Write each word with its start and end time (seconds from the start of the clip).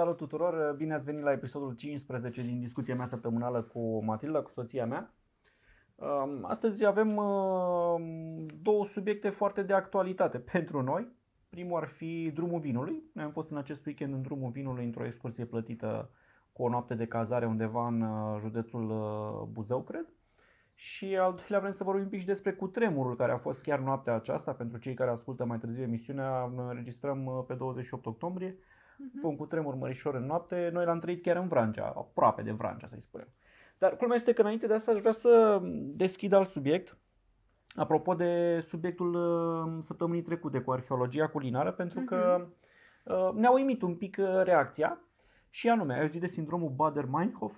Salut 0.00 0.16
tuturor, 0.16 0.74
bine 0.76 0.94
ați 0.94 1.04
venit 1.04 1.22
la 1.22 1.32
episodul 1.32 1.74
15 1.74 2.42
din 2.42 2.60
discuția 2.60 2.94
mea 2.94 3.06
săptămânală 3.06 3.62
cu 3.62 4.04
Matilda, 4.04 4.42
cu 4.42 4.50
soția 4.50 4.86
mea. 4.86 5.14
Um, 5.94 6.44
astăzi 6.44 6.84
avem 6.84 7.16
uh, 7.16 8.00
două 8.62 8.84
subiecte 8.84 9.30
foarte 9.30 9.62
de 9.62 9.72
actualitate 9.72 10.38
pentru 10.52 10.82
noi. 10.82 11.08
Primul 11.48 11.80
ar 11.80 11.88
fi 11.88 12.30
drumul 12.34 12.60
vinului. 12.60 13.02
Noi 13.14 13.24
am 13.24 13.30
fost 13.30 13.50
în 13.50 13.56
acest 13.56 13.86
weekend 13.86 14.14
în 14.14 14.22
drumul 14.22 14.50
vinului 14.50 14.84
într-o 14.84 15.04
excursie 15.04 15.44
plătită 15.44 16.10
cu 16.52 16.62
o 16.62 16.68
noapte 16.68 16.94
de 16.94 17.06
cazare 17.06 17.46
undeva 17.46 17.86
în 17.86 18.00
uh, 18.00 18.36
județul 18.38 18.90
uh, 18.90 19.48
Buzău, 19.52 19.82
cred. 19.82 20.06
Și 20.74 21.16
al 21.16 21.34
doilea 21.34 21.58
vrem 21.58 21.72
să 21.72 21.84
vorbim 21.84 22.04
un 22.04 22.10
pic 22.10 22.20
și 22.20 22.26
despre 22.26 22.52
cutremurul 22.52 23.16
care 23.16 23.32
a 23.32 23.36
fost 23.36 23.62
chiar 23.62 23.78
noaptea 23.78 24.14
aceasta. 24.14 24.52
Pentru 24.52 24.78
cei 24.78 24.94
care 24.94 25.10
ascultă 25.10 25.44
mai 25.44 25.58
târziu 25.58 25.82
emisiunea, 25.82 26.52
noi 26.54 26.66
înregistrăm 26.68 27.44
pe 27.46 27.54
28 27.54 28.06
octombrie 28.06 28.58
uh-huh. 29.00 29.20
pe 29.20 29.26
un 29.26 29.36
cutremur 29.36 29.74
mărișor 29.74 30.14
în 30.14 30.26
noapte. 30.26 30.70
Noi 30.72 30.84
l-am 30.84 30.98
trăit 30.98 31.22
chiar 31.22 31.36
în 31.36 31.48
Vrancea, 31.48 31.84
aproape 31.84 32.42
de 32.42 32.50
Vrancea 32.50 32.86
să-i 32.86 33.00
spunem. 33.00 33.28
Dar 33.78 33.96
culmea 33.96 34.16
este 34.16 34.32
că 34.32 34.40
înainte 34.40 34.66
de 34.66 34.74
asta 34.74 34.92
aș 34.92 34.98
vrea 34.98 35.12
să 35.12 35.60
deschid 35.94 36.32
alt 36.32 36.48
subiect. 36.48 36.96
Apropo 37.74 38.14
de 38.14 38.60
subiectul 38.60 39.14
uh, 39.14 39.82
săptămânii 39.82 40.22
trecute 40.22 40.60
cu 40.60 40.72
arheologia 40.72 41.28
culinară, 41.28 41.72
pentru 41.72 42.00
că 42.00 42.48
uh, 43.04 43.30
ne-a 43.34 43.50
uimit 43.50 43.82
un 43.82 43.96
pic 43.96 44.16
uh, 44.20 44.42
reacția 44.42 45.00
și 45.50 45.68
anume, 45.68 45.94
ai 45.94 46.00
auzit 46.00 46.20
de 46.20 46.26
sindromul 46.26 46.70
Bader-Meinhof? 46.70 47.52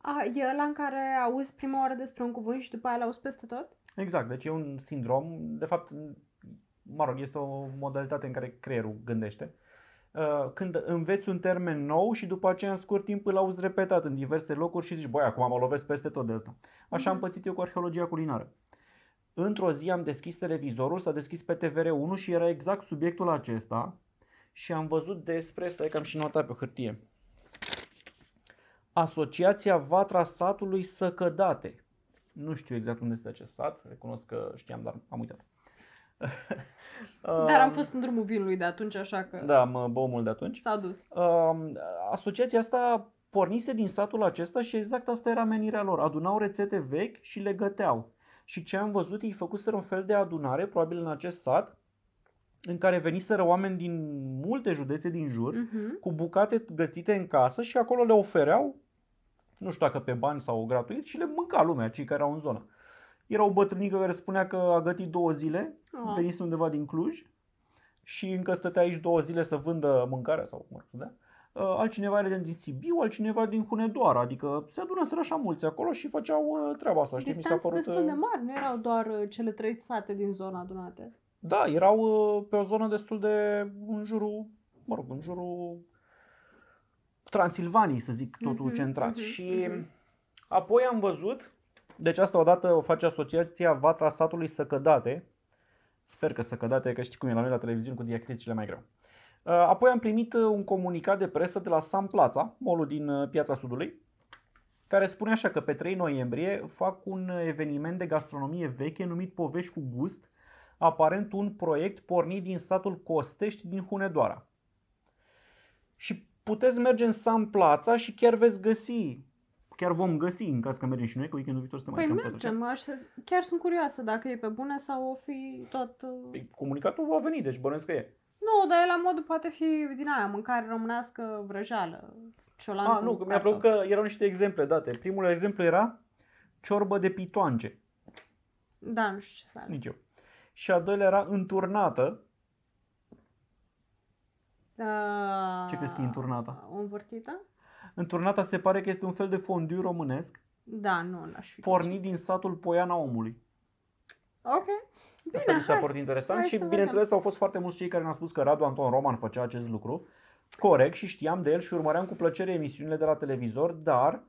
A, 0.00 0.24
e 0.34 0.50
ăla 0.52 0.62
în 0.62 0.72
care 0.72 1.00
auzi 1.24 1.54
prima 1.54 1.80
oară 1.80 1.94
despre 1.94 2.22
un 2.22 2.32
cuvânt 2.32 2.62
și 2.62 2.70
după 2.70 2.88
aia 2.88 2.96
l-auzi 2.96 3.20
peste 3.20 3.46
tot? 3.46 3.68
Exact, 3.96 4.28
deci 4.28 4.44
e 4.44 4.50
un 4.50 4.78
sindrom, 4.78 5.56
de 5.58 5.64
fapt 5.64 5.90
mă 6.84 7.04
rog, 7.04 7.20
este 7.20 7.38
o 7.38 7.66
modalitate 7.78 8.26
în 8.26 8.32
care 8.32 8.56
creierul 8.60 8.96
gândește. 9.04 9.54
Uh, 10.10 10.50
când 10.54 10.82
înveți 10.86 11.28
un 11.28 11.38
termen 11.38 11.86
nou 11.86 12.12
și 12.12 12.26
după 12.26 12.48
aceea 12.48 12.70
în 12.70 12.76
scurt 12.76 13.04
timp 13.04 13.26
îl 13.26 13.36
auzi 13.36 13.60
repetat 13.60 14.04
în 14.04 14.14
diverse 14.14 14.54
locuri 14.54 14.86
și 14.86 14.94
zici, 14.94 15.08
băi, 15.08 15.24
acum 15.24 15.48
mă 15.48 15.58
lovesc 15.58 15.86
peste 15.86 16.08
tot 16.08 16.26
de 16.26 16.32
asta. 16.32 16.54
Așa 16.88 17.10
am 17.10 17.16
mhm. 17.16 17.24
pățit 17.24 17.46
eu 17.46 17.52
cu 17.52 17.60
arheologia 17.60 18.06
culinară. 18.06 18.52
Într-o 19.34 19.72
zi 19.72 19.90
am 19.90 20.02
deschis 20.02 20.38
televizorul, 20.38 20.98
s-a 20.98 21.12
deschis 21.12 21.42
pe 21.42 21.56
TVR1 21.56 22.14
și 22.14 22.32
era 22.32 22.48
exact 22.48 22.82
subiectul 22.82 23.28
acesta 23.28 23.96
și 24.52 24.72
am 24.72 24.86
văzut 24.86 25.24
despre, 25.24 25.68
stai 25.68 25.88
că 25.88 25.96
am 25.96 26.02
și 26.02 26.16
notat 26.16 26.46
pe 26.46 26.52
hârtie, 26.52 26.98
Asociația 28.92 29.76
Vatra 29.76 30.24
Satului 30.24 30.82
Săcădate. 30.82 31.84
Nu 32.32 32.54
știu 32.54 32.74
exact 32.74 33.00
unde 33.00 33.14
este 33.14 33.28
acest 33.28 33.52
sat, 33.52 33.84
recunosc 33.88 34.26
că 34.26 34.52
știam, 34.56 34.82
dar 34.82 34.96
am 35.08 35.20
uitat. 35.20 35.44
Dar 37.46 37.60
am 37.60 37.70
fost 37.70 37.92
în 37.92 38.00
drumul 38.00 38.24
vinului 38.24 38.56
de 38.56 38.64
atunci, 38.64 38.94
așa 38.94 39.22
că... 39.22 39.42
Da, 39.46 39.64
mă 39.64 39.88
bău 39.88 40.08
mult 40.08 40.24
de 40.24 40.30
atunci. 40.30 40.58
S-a 40.58 40.76
dus. 40.76 41.06
Asociația 42.10 42.58
asta 42.58 43.12
pornise 43.30 43.72
din 43.72 43.88
satul 43.88 44.22
acesta 44.22 44.62
și 44.62 44.76
exact 44.76 45.08
asta 45.08 45.30
era 45.30 45.44
menirea 45.44 45.82
lor. 45.82 46.00
Adunau 46.00 46.38
rețete 46.38 46.78
vechi 46.78 47.16
și 47.20 47.40
le 47.40 47.52
găteau. 47.52 48.12
Și 48.44 48.62
ce 48.62 48.76
am 48.76 48.90
văzut, 48.90 49.22
ei 49.22 49.32
făcuseră 49.32 49.76
un 49.76 49.82
fel 49.82 50.04
de 50.04 50.14
adunare, 50.14 50.66
probabil 50.66 50.98
în 50.98 51.08
acest 51.08 51.40
sat, 51.40 51.78
în 52.62 52.78
care 52.78 52.98
veniseră 52.98 53.44
oameni 53.44 53.76
din 53.76 54.22
multe 54.40 54.72
județe 54.72 55.10
din 55.10 55.28
jur, 55.28 55.54
uh-huh. 55.54 56.00
cu 56.00 56.12
bucate 56.12 56.64
gătite 56.74 57.14
în 57.14 57.26
casă 57.26 57.62
și 57.62 57.76
acolo 57.76 58.02
le 58.02 58.12
ofereau, 58.12 58.76
nu 59.58 59.70
știu 59.70 59.86
dacă 59.86 60.00
pe 60.00 60.12
bani 60.12 60.40
sau 60.40 60.66
gratuit, 60.66 61.06
și 61.06 61.18
le 61.18 61.26
mânca 61.36 61.62
lumea, 61.62 61.90
cei 61.90 62.04
care 62.04 62.22
erau 62.22 62.34
în 62.34 62.40
zonă. 62.40 62.66
Era 63.26 63.44
o 63.44 63.52
bătrânică 63.52 63.98
care 63.98 64.12
spunea 64.12 64.46
că 64.46 64.56
a 64.56 64.80
gătit 64.80 65.10
două 65.10 65.30
zile, 65.30 65.78
oh. 65.92 66.14
venise 66.16 66.42
undeva 66.42 66.68
din 66.68 66.86
Cluj 66.86 67.26
și 68.02 68.30
încă 68.30 68.52
stătea 68.52 68.82
aici 68.82 69.00
două 69.00 69.20
zile 69.20 69.42
să 69.42 69.56
vândă 69.56 70.06
mâncarea 70.10 70.44
sau 70.44 70.66
mă 70.70 70.76
rog, 70.80 70.88
da? 70.90 71.12
altcineva 71.54 72.18
era 72.18 72.36
din 72.36 72.54
Sibiu, 72.54 72.96
altcineva 73.00 73.46
din 73.46 73.66
Hunedoara, 73.66 74.20
adică 74.20 74.64
se 74.68 74.80
adună 74.80 75.00
așa 75.18 75.36
mulți 75.36 75.64
acolo 75.64 75.92
și 75.92 76.08
făceau 76.08 76.44
uh, 76.46 76.76
treaba 76.76 77.00
asta. 77.00 77.18
Știi? 77.18 77.32
Mi 77.36 77.42
s-a 77.42 77.56
părut... 77.56 77.76
destul 77.76 77.96
uh, 77.96 78.04
de 78.04 78.12
mari, 78.12 78.44
nu 78.44 78.52
erau 78.52 78.76
doar 78.76 79.28
cele 79.28 79.52
trei 79.52 79.80
sate 79.80 80.14
din 80.14 80.32
zona 80.32 80.60
adunate. 80.60 81.12
Da, 81.38 81.64
erau 81.66 82.46
pe 82.50 82.56
o 82.56 82.62
zonă 82.62 82.88
destul 82.88 83.20
de 83.20 83.66
în 83.86 84.04
jurul, 84.04 84.46
mă 84.84 84.94
rog, 84.94 85.04
în 85.08 85.20
jurul 85.20 85.78
Transilvaniei, 87.30 88.00
să 88.00 88.12
zic, 88.12 88.36
totul 88.36 88.70
mm-hmm, 88.70 88.74
centrat. 88.74 89.12
Mm-hmm, 89.12 89.32
și 89.32 89.66
mm-hmm. 89.68 89.84
apoi 90.48 90.82
am 90.82 91.00
văzut 91.00 91.52
deci 91.96 92.18
asta 92.18 92.38
odată 92.38 92.72
o 92.72 92.80
face 92.80 93.06
asociația 93.06 93.72
Vatra 93.72 94.08
satului 94.08 94.46
Săcădate. 94.46 95.24
Sper 96.04 96.32
că 96.32 96.42
Săcădate, 96.42 96.92
că 96.92 97.02
știi 97.02 97.18
cum 97.18 97.28
e 97.28 97.32
la 97.32 97.40
noi 97.40 97.50
la 97.50 97.58
televiziune 97.58 97.96
cu 97.96 98.02
diacriticile 98.02 98.54
mai 98.54 98.66
greu. 98.66 98.82
Uh, 99.42 99.52
apoi 99.52 99.90
am 99.90 99.98
primit 99.98 100.32
uh, 100.32 100.42
un 100.42 100.64
comunicat 100.64 101.18
de 101.18 101.28
presă 101.28 101.58
de 101.58 101.68
la 101.68 101.80
Sam 101.80 102.06
Plața, 102.06 102.54
molul 102.58 102.86
din 102.86 103.08
uh, 103.08 103.28
Piața 103.28 103.54
Sudului, 103.54 103.94
care 104.86 105.06
spune 105.06 105.30
așa 105.30 105.50
că 105.50 105.60
pe 105.60 105.74
3 105.74 105.94
noiembrie 105.94 106.64
fac 106.66 107.06
un 107.06 107.28
eveniment 107.44 107.98
de 107.98 108.06
gastronomie 108.06 108.66
veche 108.66 109.04
numit 109.04 109.34
Povești 109.34 109.72
cu 109.72 109.82
Gust, 109.94 110.30
aparent 110.78 111.32
un 111.32 111.50
proiect 111.50 111.98
pornit 111.98 112.42
din 112.42 112.58
satul 112.58 112.96
Costești 112.96 113.66
din 113.66 113.84
Hunedoara. 113.84 114.46
Și 115.96 116.26
puteți 116.42 116.78
merge 116.78 117.04
în 117.04 117.12
Sam 117.12 117.50
Plața 117.50 117.96
și 117.96 118.14
chiar 118.14 118.34
veți 118.34 118.60
găsi 118.60 119.18
chiar 119.76 119.92
vom 119.92 120.16
găsi 120.16 120.44
în 120.44 120.60
caz 120.60 120.76
că 120.76 120.86
mergem 120.86 121.06
și 121.06 121.18
noi, 121.18 121.28
că 121.28 121.34
weekendul 121.34 121.62
viitor 121.62 121.80
să 121.80 121.90
mai 121.90 122.06
păi 122.06 122.14
mergem, 122.14 122.62
aș, 122.62 122.82
chiar 123.24 123.42
sunt 123.42 123.60
curioasă 123.60 124.02
dacă 124.02 124.28
e 124.28 124.36
pe 124.36 124.48
bune 124.48 124.76
sau 124.76 125.10
o 125.10 125.14
fi 125.14 125.66
tot... 125.70 126.02
Uh, 126.02 126.28
păi, 126.30 126.48
comunicatul 126.50 127.06
va 127.06 127.18
veni, 127.18 127.42
deci 127.42 127.58
bănuiesc 127.58 127.86
că 127.86 127.92
e. 127.92 128.14
Nu, 128.38 128.68
dar 128.68 128.78
e 128.82 128.86
la 128.86 129.00
modul 129.04 129.22
poate 129.22 129.48
fi 129.48 129.64
din 129.96 130.08
aia, 130.16 130.26
mâncare 130.26 130.66
românească 130.68 131.44
vrăjeală. 131.46 132.14
Ciolan 132.56 132.86
ah, 132.86 133.02
nu, 133.02 133.24
mi-a 133.26 133.40
plăcut 133.40 133.60
că 133.60 133.82
erau 133.86 134.02
niște 134.02 134.24
exemple 134.24 134.64
date. 134.64 134.90
Primul 134.90 135.24
exemplu 135.24 135.62
era 135.62 135.98
ciorbă 136.60 136.98
de 136.98 137.10
pitoange. 137.10 137.78
Da, 138.78 139.10
nu 139.10 139.20
știu 139.20 139.44
ce 139.44 139.50
să 139.50 139.64
Nici 139.68 139.84
eu. 139.84 139.94
Și 140.52 140.70
a 140.70 140.80
doilea 140.80 141.06
era 141.06 141.26
înturnată. 141.28 142.20
Da. 144.74 145.66
Ce 145.68 145.76
crezi 145.76 145.94
că 145.94 146.00
e 146.00 146.04
înturnată? 146.04 146.68
O 146.72 146.78
învârtită? 146.78 147.40
Înturnata 147.94 148.42
se 148.42 148.58
pare 148.58 148.80
că 148.80 148.88
este 148.88 149.04
un 149.04 149.12
fel 149.12 149.28
de 149.28 149.36
fondiu 149.36 149.80
românesc. 149.80 150.40
Da, 150.62 151.02
nu, 151.02 151.24
n-aș 151.24 151.52
fi. 151.52 151.60
Pornit 151.60 152.00
din 152.00 152.16
satul 152.16 152.52
Poiana 152.54 152.96
Omului. 152.96 153.42
Ok. 154.42 154.64
Bine, 155.24 155.36
Asta 155.36 155.52
mi 155.52 155.62
s-a 155.62 155.76
părut 155.76 155.96
interesant 155.96 156.40
hai 156.40 156.48
și 156.48 156.56
bineînțeles 156.56 156.92
vedem. 156.92 157.12
au 157.12 157.18
fost 157.18 157.36
foarte 157.36 157.58
mulți 157.58 157.76
cei 157.76 157.88
care 157.88 158.02
ne-au 158.02 158.14
spus 158.14 158.32
că 158.32 158.42
Radu 158.42 158.64
Anton 158.64 158.90
Roman 158.90 159.16
făcea 159.16 159.42
acest 159.42 159.68
lucru. 159.68 160.06
Corect 160.58 160.94
și 160.94 161.06
știam 161.06 161.42
de 161.42 161.50
el 161.50 161.60
și 161.60 161.74
urmăream 161.74 162.06
cu 162.06 162.14
plăcere 162.14 162.52
emisiunile 162.52 162.96
de 162.96 163.04
la 163.04 163.14
televizor, 163.14 163.72
dar 163.72 164.12
Uh, 164.12 164.20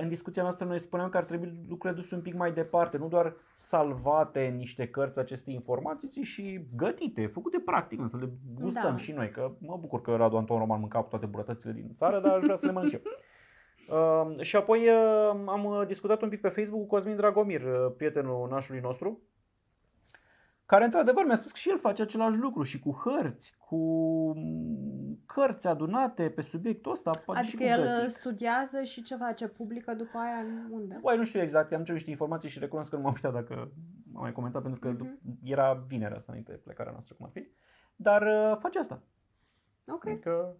în 0.00 0.08
discuția 0.08 0.42
noastră 0.42 0.66
noi 0.66 0.78
spuneam 0.78 1.08
că 1.08 1.16
ar 1.16 1.24
trebui 1.24 1.64
lucrurile 1.68 2.00
duse 2.00 2.14
un 2.14 2.20
pic 2.20 2.34
mai 2.34 2.52
departe, 2.52 2.96
nu 2.96 3.08
doar 3.08 3.34
salvate 3.54 4.46
în 4.46 4.56
niște 4.56 4.88
cărți 4.88 5.18
aceste 5.18 5.50
informații, 5.50 6.08
ci 6.08 6.20
și 6.20 6.66
gătite, 6.76 7.26
făcute 7.26 7.62
practic, 7.64 8.00
să 8.06 8.16
le 8.16 8.30
gustăm 8.60 8.90
da. 8.90 8.96
și 8.96 9.12
noi, 9.12 9.30
că 9.30 9.50
mă 9.58 9.76
bucur 9.80 10.00
că 10.00 10.16
Radu 10.16 10.36
Anton 10.36 10.58
Roman 10.58 10.80
mânca 10.80 11.02
toate 11.02 11.26
bunătățile 11.26 11.72
din 11.72 11.90
țară, 11.94 12.20
dar 12.20 12.34
aș 12.34 12.42
vrea 12.42 12.54
să 12.54 12.66
le 12.66 12.72
mănânc 12.72 12.92
Uh, 13.88 14.40
și 14.40 14.56
apoi 14.56 14.88
uh, 14.88 15.42
am 15.46 15.84
discutat 15.86 16.22
un 16.22 16.28
pic 16.28 16.40
pe 16.40 16.48
Facebook 16.48 16.80
cu 16.80 16.86
Cosmin 16.86 17.16
Dragomir, 17.16 17.60
uh, 17.60 17.92
prietenul 17.96 18.48
nașului 18.50 18.80
nostru, 18.80 19.20
care 20.66 20.84
într-adevăr 20.84 21.24
mi-a 21.24 21.34
spus 21.34 21.50
că 21.50 21.58
și 21.58 21.70
el 21.70 21.78
face 21.78 22.02
același 22.02 22.36
lucru 22.36 22.62
și 22.62 22.78
cu 22.78 22.92
hărți, 23.04 23.54
cu 23.58 24.32
cărți 25.26 25.66
adunate 25.66 26.30
pe 26.30 26.42
subiectul 26.42 26.92
ăsta. 26.92 27.10
Adică 27.26 27.42
și 27.42 27.56
cu 27.56 27.62
el 27.62 27.82
gătic. 27.82 28.08
studiază 28.08 28.82
și 28.82 29.02
ce 29.02 29.16
face, 29.16 29.48
publică 29.48 29.94
după 29.94 30.18
aia 30.18 30.46
unde? 30.70 30.98
Băi, 31.00 31.16
nu 31.16 31.24
știu 31.24 31.40
exact, 31.40 31.72
am 31.72 31.78
cerut 31.78 31.92
niște 31.92 32.10
informații 32.10 32.48
și 32.48 32.58
recunosc 32.58 32.90
că 32.90 32.96
nu 32.96 33.02
m-am 33.02 33.12
uitat 33.12 33.32
dacă 33.32 33.54
am 34.14 34.20
mai 34.20 34.32
comentat 34.32 34.62
pentru 34.62 34.80
că 34.80 34.96
uh-huh. 34.96 35.34
era 35.42 35.84
vinerea 35.86 36.16
asta 36.16 36.26
înainte 36.28 36.52
plecarea 36.52 36.92
noastră 36.92 37.14
cum 37.14 37.26
ar 37.26 37.32
fi. 37.32 37.48
Dar 37.96 38.22
uh, 38.22 38.56
face 38.58 38.78
asta. 38.78 39.02
Ok. 39.86 40.06
Adică 40.06 40.56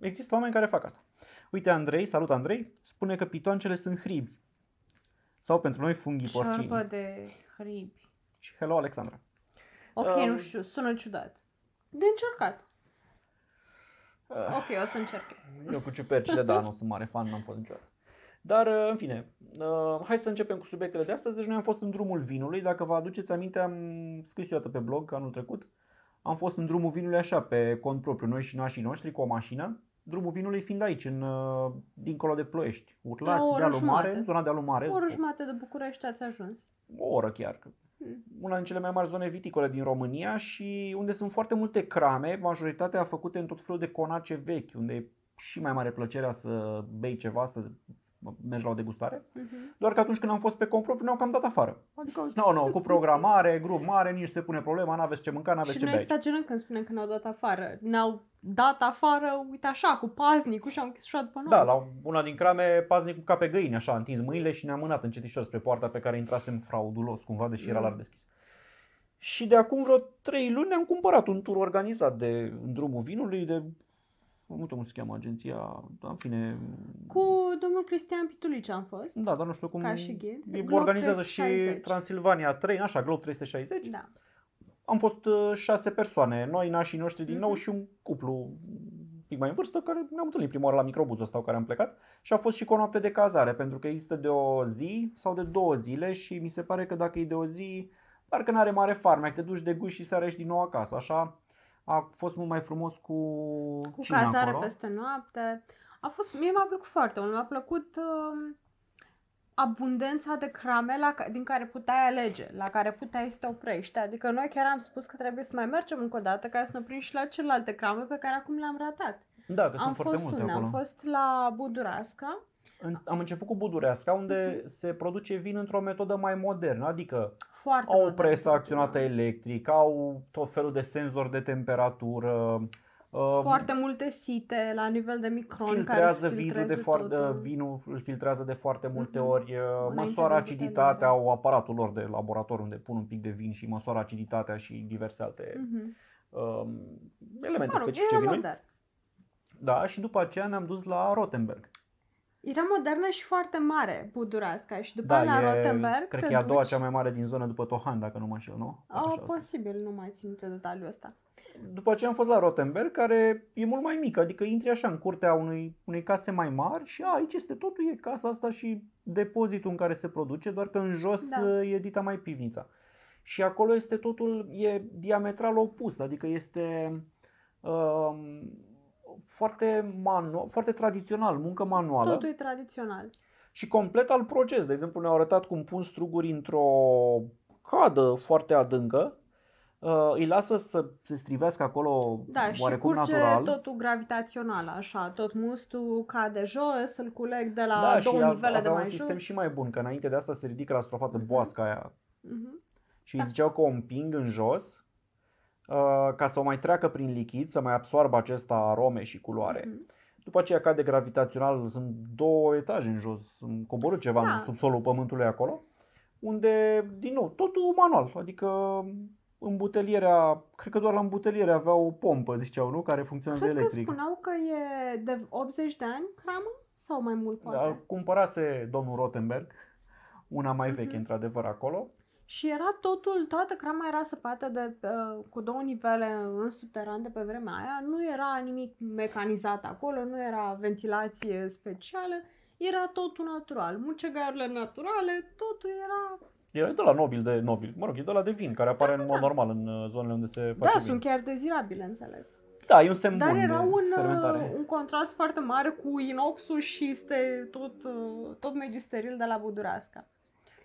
există 0.00 0.34
oameni 0.34 0.52
care 0.52 0.66
fac 0.66 0.84
asta. 0.84 1.04
Uite, 1.50 1.70
Andrei, 1.70 2.06
salut 2.06 2.30
Andrei, 2.30 2.72
spune 2.80 3.16
că 3.16 3.24
pitoancele 3.24 3.74
sunt 3.74 4.00
hribi. 4.00 4.32
Sau 5.38 5.60
pentru 5.60 5.80
noi 5.80 5.94
funghi 5.94 6.32
porcini. 6.32 6.66
Ciorbă 6.66 6.82
de 6.82 7.28
hribi. 7.56 8.01
Și 8.42 8.56
hello, 8.58 8.76
Alexandra. 8.76 9.20
Ok, 9.94 10.16
um, 10.16 10.28
nu 10.28 10.38
știu, 10.38 10.62
sună 10.62 10.94
ciudat. 10.94 11.44
De 11.88 12.04
încercat. 12.10 12.64
Uh, 14.26 14.36
ok, 14.36 14.82
o 14.82 14.84
să 14.84 14.98
încerc. 14.98 15.24
Eu 15.72 15.80
cu 15.80 15.90
ciupercile, 15.90 16.42
da, 16.42 16.60
nu 16.60 16.70
sunt 16.70 16.88
mare 16.88 17.04
fan, 17.04 17.28
n-am 17.28 17.42
fost 17.42 17.58
niciodată. 17.58 17.88
Dar, 18.40 18.66
uh, 18.66 18.88
în 18.90 18.96
fine, 18.96 19.34
uh, 19.58 20.00
hai 20.04 20.18
să 20.18 20.28
începem 20.28 20.58
cu 20.58 20.64
subiectele 20.64 21.04
de 21.04 21.12
astăzi. 21.12 21.36
Deci 21.36 21.46
noi 21.46 21.56
am 21.56 21.62
fost 21.62 21.82
în 21.82 21.90
drumul 21.90 22.20
vinului. 22.20 22.60
Dacă 22.60 22.84
vă 22.84 22.94
aduceți 22.94 23.32
aminte, 23.32 23.58
am 23.58 23.74
scris 24.24 24.50
eu 24.50 24.60
pe 24.60 24.78
blog 24.78 25.12
anul 25.12 25.30
trecut. 25.30 25.68
Am 26.22 26.36
fost 26.36 26.56
în 26.56 26.66
drumul 26.66 26.90
vinului 26.90 27.18
așa, 27.18 27.42
pe 27.42 27.78
cont 27.78 28.02
propriu, 28.02 28.28
noi 28.28 28.42
și 28.42 28.56
nașii 28.56 28.82
noștri, 28.82 29.10
cu 29.10 29.20
o 29.20 29.26
mașină. 29.26 29.82
Drumul 30.02 30.30
vinului 30.30 30.60
fiind 30.60 30.82
aici, 30.82 31.04
în, 31.04 31.22
uh, 31.22 31.72
dincolo 31.94 32.34
de 32.34 32.44
Ploiești. 32.44 32.98
Urlați, 33.00 33.56
dealul 33.56 33.80
mare, 33.80 34.20
zona 34.20 34.42
dealul 34.42 34.62
mare. 34.62 34.88
O 34.88 34.92
oră 34.92 35.06
jumate 35.10 35.44
de 35.44 35.52
București 35.52 36.06
ați 36.06 36.22
ajuns. 36.22 36.68
O 36.96 37.06
oră 37.14 37.32
chiar. 37.32 37.58
Mm. 38.04 38.22
una 38.40 38.56
din 38.56 38.64
cele 38.64 38.78
mai 38.78 38.90
mari 38.90 39.08
zone 39.08 39.28
viticole 39.28 39.68
din 39.68 39.82
România 39.82 40.36
și 40.36 40.94
unde 40.98 41.12
sunt 41.12 41.32
foarte 41.32 41.54
multe 41.54 41.86
crame, 41.86 42.38
majoritatea 42.42 43.04
făcute 43.04 43.38
în 43.38 43.46
tot 43.46 43.60
felul 43.60 43.80
de 43.80 43.88
conace 43.88 44.34
vechi, 44.34 44.74
unde 44.74 44.94
e 44.94 45.06
și 45.36 45.60
mai 45.60 45.72
mare 45.72 45.90
plăcerea 45.92 46.30
să 46.32 46.84
bei 46.90 47.16
ceva, 47.16 47.44
să 47.44 47.70
mergi 48.48 48.64
la 48.64 48.70
o 48.70 48.74
degustare. 48.74 49.22
Mhm. 49.32 49.74
Doar 49.78 49.92
că 49.92 50.00
atunci 50.00 50.18
când 50.18 50.32
am 50.32 50.38
fost 50.38 50.56
pe 50.56 50.66
compropriu 50.66 51.04
ne-au 51.04 51.16
cam 51.16 51.30
dat 51.30 51.42
afară. 51.44 51.82
Adică, 51.94 52.20
nu, 52.20 52.32
no, 52.34 52.52
nu, 52.52 52.64
no, 52.64 52.70
cu 52.70 52.80
programare, 52.80 53.60
grup 53.62 53.84
mare, 53.84 54.12
nici 54.12 54.28
se 54.28 54.42
pune 54.42 54.60
problema, 54.60 54.96
n-aveți 54.96 55.22
ce 55.22 55.30
mânca, 55.30 55.54
n-aveți 55.54 55.72
Și 55.72 55.78
ce 55.78 55.84
noi 55.84 55.92
bea. 55.94 56.02
exagerăm 56.02 56.42
când 56.46 56.58
spunem 56.58 56.84
că 56.84 56.92
ne-au 56.92 57.06
dat 57.06 57.24
afară. 57.24 57.78
Ne-au 57.80 58.22
dat 58.38 58.82
afară, 58.82 59.46
uite 59.50 59.66
așa, 59.66 59.96
cu 60.00 60.08
paznicul 60.08 60.70
și 60.70 60.78
au 60.78 60.86
închis 60.86 61.04
ușa 61.04 61.22
după 61.22 61.40
noi. 61.40 61.50
Da, 61.50 61.62
la 61.62 61.86
una 62.02 62.22
din 62.22 62.36
crame, 62.36 62.84
paznicul 62.88 63.22
ca 63.22 63.36
pe 63.36 63.48
găini, 63.48 63.74
așa, 63.74 63.92
a 63.92 63.96
întins 63.96 64.20
mâinile 64.20 64.50
și 64.50 64.66
ne-a 64.66 64.76
mânat 64.76 65.04
încetișor 65.04 65.44
spre 65.44 65.58
poarta 65.58 65.88
pe 65.88 66.00
care 66.00 66.18
intrasem 66.18 66.58
fraudulos, 66.58 67.24
cumva, 67.24 67.48
deși 67.48 67.68
era 67.68 67.78
Mm. 67.78 67.84
larg 67.84 67.96
deschis. 67.96 68.26
Și 69.18 69.46
de 69.46 69.56
acum 69.56 69.82
vreo 69.82 69.98
trei 70.22 70.50
luni 70.52 70.68
ne-am 70.68 70.84
cumpărat 70.84 71.26
un 71.26 71.42
tur 71.42 71.56
organizat 71.56 72.16
de 72.16 72.52
în 72.62 72.72
drumul 72.72 73.00
vinului, 73.02 73.44
de 73.46 73.62
nu 74.46 74.64
știu 74.64 74.76
cum 74.76 74.84
se 74.84 74.92
cheamă 74.94 75.14
agenția, 75.14 75.84
da, 76.00 76.08
în 76.08 76.14
fine, 76.16 76.58
Cu 77.06 77.20
domnul 77.60 77.82
Cristian 77.84 78.26
Pitulici 78.26 78.68
am 78.70 78.82
fost. 78.84 79.16
da, 79.16 79.34
dar 79.34 79.46
nu 79.46 79.52
știu 79.52 79.68
cum, 79.68 79.80
Ca 79.80 79.94
și 79.94 80.16
ghid. 80.16 80.54
e- 80.54 80.60
Globe 80.62 80.74
organizează 80.74 81.22
și 81.22 81.40
360. 81.40 81.84
Transilvania 81.84 82.54
3, 82.54 82.80
așa, 82.80 83.02
Globe 83.02 83.20
360. 83.20 83.86
Da. 83.88 84.08
Am 84.84 84.98
fost 84.98 85.24
uh, 85.24 85.50
șase 85.54 85.90
persoane, 85.90 86.48
noi, 86.50 86.68
nașii 86.68 86.98
noștri 86.98 87.24
din 87.24 87.38
nou 87.38 87.50
Mhm. 87.50 87.58
și 87.58 87.68
un 87.68 87.84
cuplu 88.02 88.32
un 88.34 89.18
pic 89.28 89.38
mai 89.38 89.48
în 89.48 89.54
vârstă 89.54 89.80
care 89.80 90.06
ne-am 90.10 90.24
întâlnit 90.24 90.48
prima 90.48 90.64
oară 90.64 90.76
la 90.76 90.82
microbuzul 90.82 91.24
ăsta 91.24 91.38
cu 91.38 91.44
care 91.44 91.56
am 91.56 91.64
plecat 91.64 91.98
și 92.22 92.32
a 92.32 92.36
fost 92.36 92.56
și 92.56 92.64
cu 92.64 92.72
o 92.72 92.76
noapte 92.76 92.98
de 92.98 93.10
cazare 93.10 93.54
pentru 93.54 93.78
că 93.78 93.86
există 93.88 94.16
de 94.16 94.28
o 94.28 94.66
zi 94.66 95.12
sau 95.14 95.34
de 95.34 95.42
două 95.42 95.74
zile 95.74 96.12
și 96.12 96.38
mi 96.38 96.48
se 96.48 96.62
pare 96.62 96.86
că 96.86 96.94
dacă 96.94 97.18
e 97.18 97.24
de 97.24 97.34
o 97.34 97.46
zi 97.46 97.90
parcă 98.28 98.50
n-are 98.50 98.70
mare 98.70 98.92
farmec, 98.92 99.34
te 99.34 99.42
duci 99.42 99.60
de 99.60 99.74
gust 99.74 99.94
și 99.94 100.04
seara 100.04 100.24
ești 100.26 100.38
din 100.38 100.46
nou 100.48 100.60
acasă, 100.62 100.94
așa 100.94 101.40
a 101.84 102.08
fost 102.16 102.36
mult 102.36 102.48
mai 102.48 102.60
frumos 102.60 102.96
cu, 102.96 103.12
Cu 103.80 104.02
cine 104.02 104.16
cazare 104.18 104.48
acolo? 104.48 104.58
peste 104.58 104.86
noapte. 104.88 105.64
A 106.00 106.08
fost, 106.08 106.38
mie 106.40 106.50
mi-a 106.50 106.64
plăcut 106.68 106.86
foarte 106.86 107.20
mult. 107.20 107.32
Mi-a 107.32 107.44
plăcut 107.44 107.96
um, 107.96 108.56
abundența 109.54 110.34
de 110.34 110.46
crame 110.50 110.96
la, 110.98 111.12
ca- 111.12 111.28
din 111.28 111.44
care 111.44 111.66
puteai 111.66 112.06
alege, 112.06 112.50
la 112.56 112.64
care 112.64 112.92
puteai 112.92 113.30
să 113.30 113.36
te 113.40 113.46
oprești. 113.46 113.98
Adică 113.98 114.30
noi 114.30 114.48
chiar 114.54 114.66
am 114.72 114.78
spus 114.78 115.06
că 115.06 115.16
trebuie 115.16 115.44
să 115.44 115.52
mai 115.54 115.66
mergem 115.66 115.98
încă 115.98 116.16
o 116.16 116.20
dată 116.20 116.48
ca 116.48 116.64
să 116.64 116.70
ne 116.74 116.78
oprim 116.78 116.98
și 117.00 117.14
la 117.14 117.24
celelalte 117.26 117.72
crame 117.74 118.02
pe 118.02 118.16
care 118.18 118.34
acum 118.34 118.58
le-am 118.58 118.76
ratat. 118.78 119.22
Da, 119.46 119.62
că 119.62 119.68
am 119.72 119.78
sunt 119.78 119.94
foarte 119.94 120.12
fost 120.12 120.24
multe 120.24 120.42
una, 120.42 120.52
acolo. 120.52 120.66
am 120.66 120.72
fost 120.72 121.04
la 121.04 121.52
Budurasca. 121.56 122.42
În- 122.80 122.98
Am 123.04 123.18
început 123.18 123.46
cu 123.46 123.56
Budureasca 123.56 124.12
unde 124.12 124.54
Mhm. 124.58 124.66
se 124.68 124.94
produce 124.94 125.34
vin 125.36 125.56
într-o 125.56 125.80
metodă 125.80 126.16
mai 126.16 126.34
modernă, 126.34 126.86
adică 126.86 127.32
Foarte 127.52 127.92
Au 127.92 127.98
o 127.98 128.02
modern 128.02 128.16
presă 128.20 128.42
totul. 128.42 128.58
acționată 128.58 128.98
electric, 128.98 129.68
au 129.68 130.22
tot 130.30 130.50
felul 130.52 130.72
de 130.72 130.80
senzori 130.80 131.30
de 131.30 131.40
temperatură, 131.40 132.32
uh, 133.10 133.38
Foarte 133.42 133.72
multe 133.74 134.10
site 134.10 134.72
la 134.74 134.88
nivel 134.88 135.20
de 135.20 135.28
micron 135.28 135.66
filtrează 135.74 136.00
care 136.00 136.12
să 136.12 136.28
vinul, 136.28 136.52
de 136.52 136.58
filtreze 136.58 136.82
foarte, 136.82 137.14
totul. 137.14 137.40
vinul 137.40 137.80
îl 137.86 138.00
filtrează 138.00 138.44
de 138.44 138.52
foarte 138.52 138.88
multe 138.94 139.18
Mhm. 139.18 139.28
ori, 139.28 139.52
uh, 139.54 139.58
Înainte 139.80 139.94
măsoară 139.94 140.32
de 140.34 140.38
aciditatea, 140.40 140.92
buteljare. 140.92 141.18
au 141.18 141.30
aparatul 141.30 141.74
lor 141.74 141.92
de 141.92 142.06
laborator 142.10 142.60
unde 142.60 142.76
pun 142.76 142.96
un 142.96 143.04
pic 143.04 143.22
de 143.22 143.28
vin 143.30 143.52
și 143.52 143.66
măsoară 143.68 143.98
aciditatea 143.98 144.56
și 144.56 144.74
diverse 144.88 145.22
alte 145.22 145.60
Mhm. 145.70 145.96
um, 146.28 146.80
elemente 147.42 147.72
Mă 147.72 147.78
rog, 147.78 147.80
specifice 147.88 148.14
era 148.14 148.18
vinului. 148.20 148.36
modern. 148.36 148.60
Da, 149.58 149.86
și 149.86 150.00
după 150.00 150.20
aceea 150.20 150.46
ne-am 150.46 150.66
dus 150.66 150.84
la 150.84 151.12
Rottenberg. 151.12 151.70
Era 152.42 152.62
modernă 152.76 153.06
și 153.10 153.22
foarte 153.24 153.58
mare 153.58 154.10
Budurasca 154.12 154.80
și 154.80 154.94
după 154.94 155.06
Da, 155.06 155.22
la 155.22 155.40
e, 155.40 155.54
Rottenberg 155.54 156.08
cred 156.08 156.20
te 156.20 156.26
că 156.26 156.32
e 156.32 156.36
a 156.36 156.42
doua 156.42 156.62
duci- 156.62 156.68
cea 156.68 156.78
mai 156.78 156.90
mare 156.90 157.10
din 157.10 157.26
zonă 157.26 157.46
după 157.46 157.64
Tohan, 157.64 157.98
dacă 157.98 158.18
nu 158.18 158.26
mă 158.26 158.32
înșel, 158.34 158.54
nu? 158.58 158.84
Așa 158.86 159.00
Oh, 159.04 159.08
asta. 159.08 159.22
posibil, 159.22 159.80
nu 159.82 159.90
mai 159.90 160.10
țin 160.12 160.28
minte 160.28 160.46
detaliul 160.46 160.86
ăsta. 160.86 161.14
După 161.72 161.90
aceea 161.90 162.10
am 162.10 162.16
fost 162.16 162.28
la 162.28 162.38
Rottenberg, 162.38 162.90
care 162.90 163.46
e 163.52 163.64
mult 163.64 163.82
mai 163.82 163.96
mic, 164.00 164.16
adică 164.16 164.44
intri 164.44 164.70
așa 164.70 164.88
în 164.88 164.98
curtea 164.98 165.34
unei, 165.34 165.76
unei 165.84 166.02
case 166.02 166.30
mai 166.30 166.50
mari 166.50 166.84
și 166.84 167.02
a, 167.02 167.14
aici 167.14 167.32
este 167.34 167.54
totul, 167.54 167.84
e 167.92 167.96
casa 167.96 168.28
asta 168.28 168.50
și 168.50 168.82
depozitul 169.02 169.70
în 169.70 169.76
care 169.76 169.92
se 169.92 170.08
produce, 170.08 170.50
doar 170.50 170.68
că 170.68 170.78
în 170.78 170.90
jos 170.90 171.28
Da. 171.28 171.42
uh, 171.46 171.72
e 171.72 171.78
dita 171.78 172.00
mai 172.00 172.16
pivnița. 172.16 172.66
Și 173.22 173.42
acolo 173.42 173.74
este 173.74 173.96
totul, 173.96 174.48
e 174.52 174.82
diametral 174.92 175.56
opus, 175.56 175.98
adică 175.98 176.26
este 176.26 176.92
um, 177.60 178.42
foarte, 179.28 179.94
manu- 180.02 180.48
foarte 180.50 180.72
tradițional, 180.72 181.36
muncă 181.38 181.64
manuală 181.64 182.10
Totul 182.10 182.28
e 182.28 182.32
tradițional. 182.32 183.10
și 183.52 183.68
complet 183.68 184.10
al 184.10 184.24
proces. 184.24 184.66
De 184.66 184.72
exemplu, 184.72 185.00
ne-au 185.00 185.14
arătat 185.14 185.44
cum 185.44 185.64
pun 185.64 185.82
struguri 185.82 186.30
într-o 186.30 186.66
cadă 187.70 188.14
foarte 188.24 188.54
adâncă, 188.54 189.16
uh, 189.78 190.10
îi 190.14 190.26
lasă 190.26 190.56
să 190.56 190.90
se 191.02 191.16
strivească 191.16 191.62
acolo 191.62 192.20
Da, 192.26 192.52
și 192.52 192.62
oarecum 192.62 192.94
curge 192.94 193.12
natural. 193.16 193.42
totul 193.42 193.74
gravitațional, 193.76 194.68
așa. 194.68 195.10
Tot 195.10 195.32
mustul 195.34 196.04
cade 196.06 196.42
jos, 196.44 196.96
îl 196.96 197.10
culeg 197.10 197.52
de 197.54 197.64
la 197.64 197.80
da, 197.80 197.98
și 198.00 198.04
două 198.10 198.22
a- 198.22 198.28
nivele 198.32 198.52
de 198.52 198.58
avea 198.58 198.72
mai 198.72 198.82
un 198.82 198.88
sistem 198.88 199.16
jos. 199.16 199.20
și 199.24 199.32
mai 199.34 199.48
bun, 199.48 199.70
că 199.70 199.78
înainte 199.78 200.08
de 200.08 200.16
asta 200.16 200.34
se 200.34 200.46
ridică 200.46 200.72
la 200.72 200.80
suprafață 200.80 201.16
Mhm. 201.16 201.26
boasca 201.26 201.62
aia 201.62 201.92
Mhm. 202.20 202.62
și 203.02 203.16
Da. 203.16 203.22
îi 203.22 203.28
ziceau 203.28 203.50
că 203.50 203.60
o 203.60 203.66
împing 203.66 204.14
în 204.14 204.26
jos 204.26 204.76
uh, 204.76 204.81
ca 206.16 206.26
să 206.26 206.40
o 206.40 206.42
mai 206.42 206.58
treacă 206.58 206.88
prin 206.88 207.12
lichid, 207.12 207.48
să 207.48 207.60
mai 207.60 207.74
absoarbă 207.74 208.16
acesta 208.16 208.54
arome 208.54 209.02
și 209.02 209.20
culoare. 209.20 209.64
Mhm. 209.66 209.86
După 210.24 210.38
aceea 210.38 210.60
cade 210.60 210.82
gravitațional, 210.82 211.68
sunt 211.68 211.94
două 212.16 212.56
etaje 212.56 212.88
în 212.88 212.96
jos, 212.96 213.36
sunt 213.36 213.66
coborât 213.66 214.00
ceva 214.00 214.22
Da. 214.22 214.32
în 214.32 214.40
subsolul 214.40 214.80
pământului 214.80 215.24
acolo, 215.24 215.62
unde, 216.18 216.86
din 216.98 217.12
nou, 217.12 217.28
totul 217.28 217.62
manual, 217.76 218.10
adică 218.16 218.48
îmbutelierea, 219.38 220.42
cred 220.56 220.72
că 220.72 220.78
doar 220.78 220.94
la 220.94 221.00
îmbuteliere 221.00 221.52
avea 221.52 221.72
o 221.74 221.90
pompă, 221.90 222.36
ziceau, 222.36 222.70
nu? 222.70 222.80
Care 222.82 223.02
funcționează 223.02 223.44
Cred 223.44 223.56
că 223.56 223.60
electric. 223.62 223.86
spuneau 223.88 224.18
că 224.20 224.30
e 224.30 224.96
de 224.96 225.26
80 225.28 225.76
de 225.76 225.84
ani 225.84 226.04
cramă 226.24 226.50
sau 226.72 227.02
mai 227.02 227.14
mult 227.14 227.38
poate. 227.40 227.56
Da, 227.58 227.76
cumpărase 227.86 228.68
domnul 228.70 228.96
Rottenberg, 228.96 229.46
una 230.28 230.52
mai 230.52 230.70
veche, 230.70 230.88
Mhm. 230.88 230.96
într-adevăr, 230.96 231.44
acolo. 231.44 231.86
Și 232.34 232.48
era 232.50 232.76
totul, 232.80 233.24
toată 233.28 233.54
crama 233.54 233.88
era 233.88 234.02
săpată 234.02 234.48
de, 234.48 234.76
uh, 234.82 235.24
cu 235.28 235.40
două 235.40 235.62
nivele 235.62 236.06
în 236.42 236.50
subteran 236.50 237.02
de 237.02 237.08
pe 237.08 237.20
vremea 237.20 237.54
aia. 237.54 237.82
Nu 237.86 238.04
era 238.12 238.40
nimic 238.44 238.74
mecanizat 238.78 239.64
acolo, 239.64 240.04
nu 240.04 240.22
era 240.22 240.56
ventilație 240.60 241.48
specială. 241.48 242.14
Era 242.56 242.90
totul 242.92 243.24
natural. 243.24 243.76
Mucegaiurile 243.78 244.46
naturale, 244.46 245.34
totul 245.36 245.70
era... 245.86 246.18
E 246.50 246.72
de 246.72 246.82
la 246.82 246.92
nobil 246.92 247.22
de 247.22 247.40
nobil, 247.40 247.74
mă 247.76 247.86
rog, 247.86 247.98
e 247.98 248.02
de 248.02 248.10
la 248.12 248.22
de 248.22 248.30
vin, 248.30 248.54
care 248.54 248.70
apare 248.70 248.96
Da, 248.96 249.02
în 249.02 249.06
da, 249.08 249.12
mod 249.12 249.20
da. 249.20 249.26
normal 249.26 249.48
în 249.50 249.66
uh, 249.66 249.88
zonele 249.90 250.12
unde 250.12 250.26
se 250.26 250.40
face 250.40 250.58
Da, 250.58 250.70
vin. 250.70 250.80
sunt 250.80 251.00
chiar 251.00 251.20
dezirabile, 251.20 251.84
înțeleg. 251.84 252.26
Da, 252.66 252.82
e 252.82 252.88
un 252.88 252.94
semn 252.94 253.18
Dar 253.18 253.30
bun 253.30 253.38
era 253.38 253.58
de 253.58 253.66
un, 253.66 253.82
fermentare. 253.94 254.38
uh, 254.38 254.56
un 254.56 254.64
contrast 254.64 255.14
foarte 255.14 255.40
mare 255.40 255.68
cu 255.70 255.98
inoxul 255.98 256.58
și 256.60 256.88
este 256.90 257.48
tot, 257.50 257.84
uh, 257.84 258.36
tot 258.40 258.54
mediul 258.54 258.80
steril 258.80 259.16
de 259.16 259.24
la 259.24 259.36
Budurasca. 259.36 260.06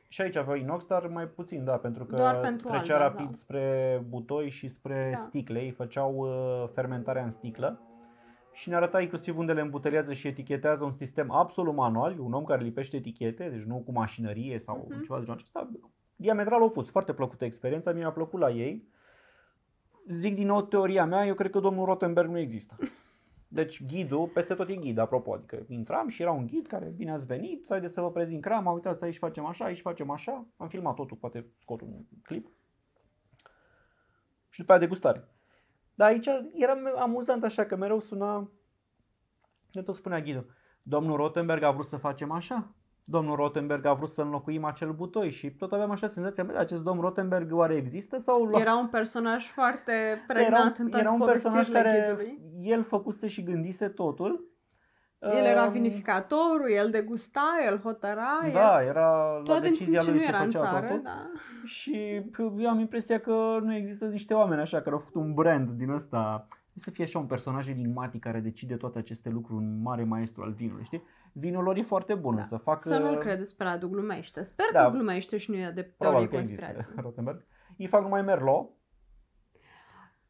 Și 0.07 0.21
aici 0.21 0.35
aveau 0.35 0.57
inox, 0.57 0.85
dar 0.85 1.07
mai 1.07 1.27
puțin, 1.27 1.63
da, 1.63 1.77
pentru 1.77 2.05
că 2.05 2.15
Doar 2.15 2.39
pentru 2.39 2.67
trecea 2.67 2.93
albe, 2.93 3.05
rapid 3.07 3.25
da. 3.29 3.35
spre 3.35 4.03
butoi 4.09 4.49
și 4.49 4.67
spre 4.67 5.11
Da. 5.13 5.17
sticle. 5.19 5.59
Ei 5.59 5.71
făceau 5.71 6.15
uh, 6.15 6.69
fermentarea 6.73 7.23
în 7.23 7.31
sticlă 7.31 7.81
și 8.53 8.69
ne 8.69 8.75
arăta 8.75 9.01
inclusiv 9.01 9.37
unde 9.37 9.53
le 9.53 9.61
îmbuteliază 9.61 10.13
și 10.13 10.27
etichetează 10.27 10.83
un 10.83 10.91
sistem 10.91 11.31
absolut 11.31 11.75
manual, 11.75 12.19
un 12.19 12.33
om 12.33 12.43
care 12.43 12.63
lipește 12.63 12.97
etichete, 12.97 13.49
deci 13.49 13.63
nu 13.63 13.75
cu 13.85 13.91
mașinărie 13.91 14.59
sau 14.59 14.87
Mhm. 14.89 15.01
ceva 15.01 15.17
de 15.17 15.23
genul 15.23 15.37
acesta. 15.39 15.69
Diametral 16.15 16.61
opus, 16.61 16.89
foarte 16.91 17.13
plăcută 17.13 17.45
experiența, 17.45 17.91
mi-a 17.91 18.11
plăcut 18.11 18.39
la 18.39 18.49
ei. 18.49 18.87
Zic 20.07 20.35
din 20.35 20.47
nou 20.47 20.61
teoria 20.61 21.05
mea, 21.05 21.25
eu 21.25 21.33
cred 21.33 21.51
că 21.51 21.59
domnul 21.59 21.85
Rottenberg 21.85 22.29
nu 22.29 22.37
există. 22.39 22.75
Deci 23.47 23.85
ghidul, 23.85 24.27
peste 24.27 24.53
tot 24.53 24.69
e 24.69 24.75
ghid, 24.75 24.97
apropo, 24.97 25.33
adică 25.33 25.65
intram 25.67 26.07
și 26.07 26.21
era 26.21 26.31
un 26.31 26.45
ghid 26.45 26.67
care, 26.67 26.85
bine 26.85 27.11
ați 27.11 27.25
venit, 27.25 27.65
haideți 27.69 27.93
să 27.93 28.01
vă 28.01 28.11
prezint 28.11 28.41
crama, 28.41 28.71
uitați, 28.71 29.03
aici 29.03 29.17
facem 29.17 29.45
așa, 29.45 29.65
aici 29.65 29.81
facem 29.81 30.09
așa. 30.09 30.47
Am 30.57 30.67
filmat 30.67 30.95
totul, 30.95 31.17
poate 31.17 31.45
scot 31.53 31.81
un 31.81 32.03
clip. 32.23 32.47
Și 34.49 34.59
după 34.59 34.71
aia 34.71 34.81
degustare. 34.81 35.27
Dar 35.93 36.09
aici 36.09 36.27
era 36.53 36.73
me- 36.73 36.89
amuzant 36.89 37.43
așa, 37.43 37.65
că 37.65 37.75
mereu 37.75 37.99
suna, 37.99 38.51
de 39.71 39.81
tot 39.81 39.95
spunea 39.95 40.21
ghidul, 40.21 40.53
domnul 40.83 41.15
Rottenberg 41.15 41.63
a 41.63 41.71
vrut 41.71 41.85
să 41.85 41.97
facem 41.97 42.31
așa. 42.31 42.75
Domnul 43.09 43.35
Rottenberg 43.35 43.85
a 43.85 43.93
vrut 43.93 44.09
să 44.09 44.21
înlocuim 44.21 44.63
acel 44.63 44.91
butoi 44.91 45.29
și 45.29 45.51
tot 45.51 45.71
aveam 45.71 45.91
așa 45.91 46.07
senzația, 46.07 46.43
bă, 46.43 46.57
acest 46.57 46.83
domn 46.83 47.01
Rottenberg 47.01 47.53
oare 47.53 47.75
există 47.75 48.17
sau 48.17 48.45
la... 48.45 48.59
Era 48.59 48.75
un 48.75 48.87
personaj 48.87 49.45
foarte 49.45 49.91
era 49.91 50.21
pregnant 50.27 50.77
un, 50.77 50.83
în 50.83 50.89
toate 50.89 51.05
era 51.05 51.13
un 51.13 51.25
personaj 51.25 51.67
povestirile 51.67 51.81
care 51.81 52.15
ghidului. 52.15 52.39
el 52.61 52.83
făcuse 52.83 53.27
și 53.27 53.43
gândise 53.43 53.87
totul. 53.87 54.51
El 55.19 55.45
era 55.45 55.65
Um, 55.65 55.71
vinificatorul, 55.71 56.71
el 56.71 56.89
degusta, 56.89 57.57
el 57.65 57.79
hotăra, 57.79 58.39
el... 58.45 58.51
Da, 58.51 58.83
era 58.83 59.37
la 59.37 59.41
Toate 59.43 59.67
în 59.67 59.73
timp 59.73 59.77
decizia 59.77 59.99
ce 59.99 60.09
lui 60.09 60.19
nu 60.19 60.23
se 60.23 60.29
era 60.29 60.37
în 60.37 60.51
făcea 60.51 60.63
țară, 60.63 60.87
totul. 60.87 61.01
da. 61.03 61.31
Și 61.65 62.21
eu 62.57 62.69
am 62.69 62.79
impresia 62.79 63.19
că 63.19 63.59
nu 63.61 63.75
există 63.75 64.05
niște 64.05 64.33
oameni 64.33 64.61
așa 64.61 64.77
care 64.77 64.91
au 64.91 64.99
făcut 64.99 65.21
un 65.21 65.33
brand 65.33 65.71
din 65.71 65.89
ăsta 65.89 66.47
să 66.79 66.91
fie 66.91 67.03
așa 67.03 67.19
un 67.19 67.25
personaj 67.25 67.69
enigmatic 67.69 68.21
care 68.21 68.39
decide 68.39 68.75
toate 68.75 68.97
aceste 68.97 69.29
lucruri, 69.29 69.63
un 69.63 69.81
mare 69.81 70.03
maestru 70.03 70.43
al 70.43 70.51
vinului, 70.51 70.83
știi? 70.83 71.03
Vinul 71.31 71.63
lor 71.63 71.77
e 71.77 71.81
foarte 71.81 72.13
bun, 72.13 72.35
Da. 72.35 72.41
să 72.41 72.57
facă... 72.57 72.89
Să 72.89 72.97
nu-l 72.97 73.17
credeți 73.17 73.55
pe 73.55 73.63
Radu, 73.63 73.87
glumește. 73.87 74.41
Sper 74.41 74.65
Da. 74.73 74.83
că 74.83 74.89
glumește 74.89 75.37
și 75.37 75.51
nu 75.51 75.57
e 75.57 75.59
de 75.59 75.81
teorie 75.81 75.93
Probabil 75.97 76.27
că 76.27 76.35
există 76.35 76.65
conspirație. 76.65 77.01
Rottenberg. 77.05 77.45
Ei 77.77 77.87
fac 77.87 78.01
numai 78.01 78.21
Merlot, 78.21 78.69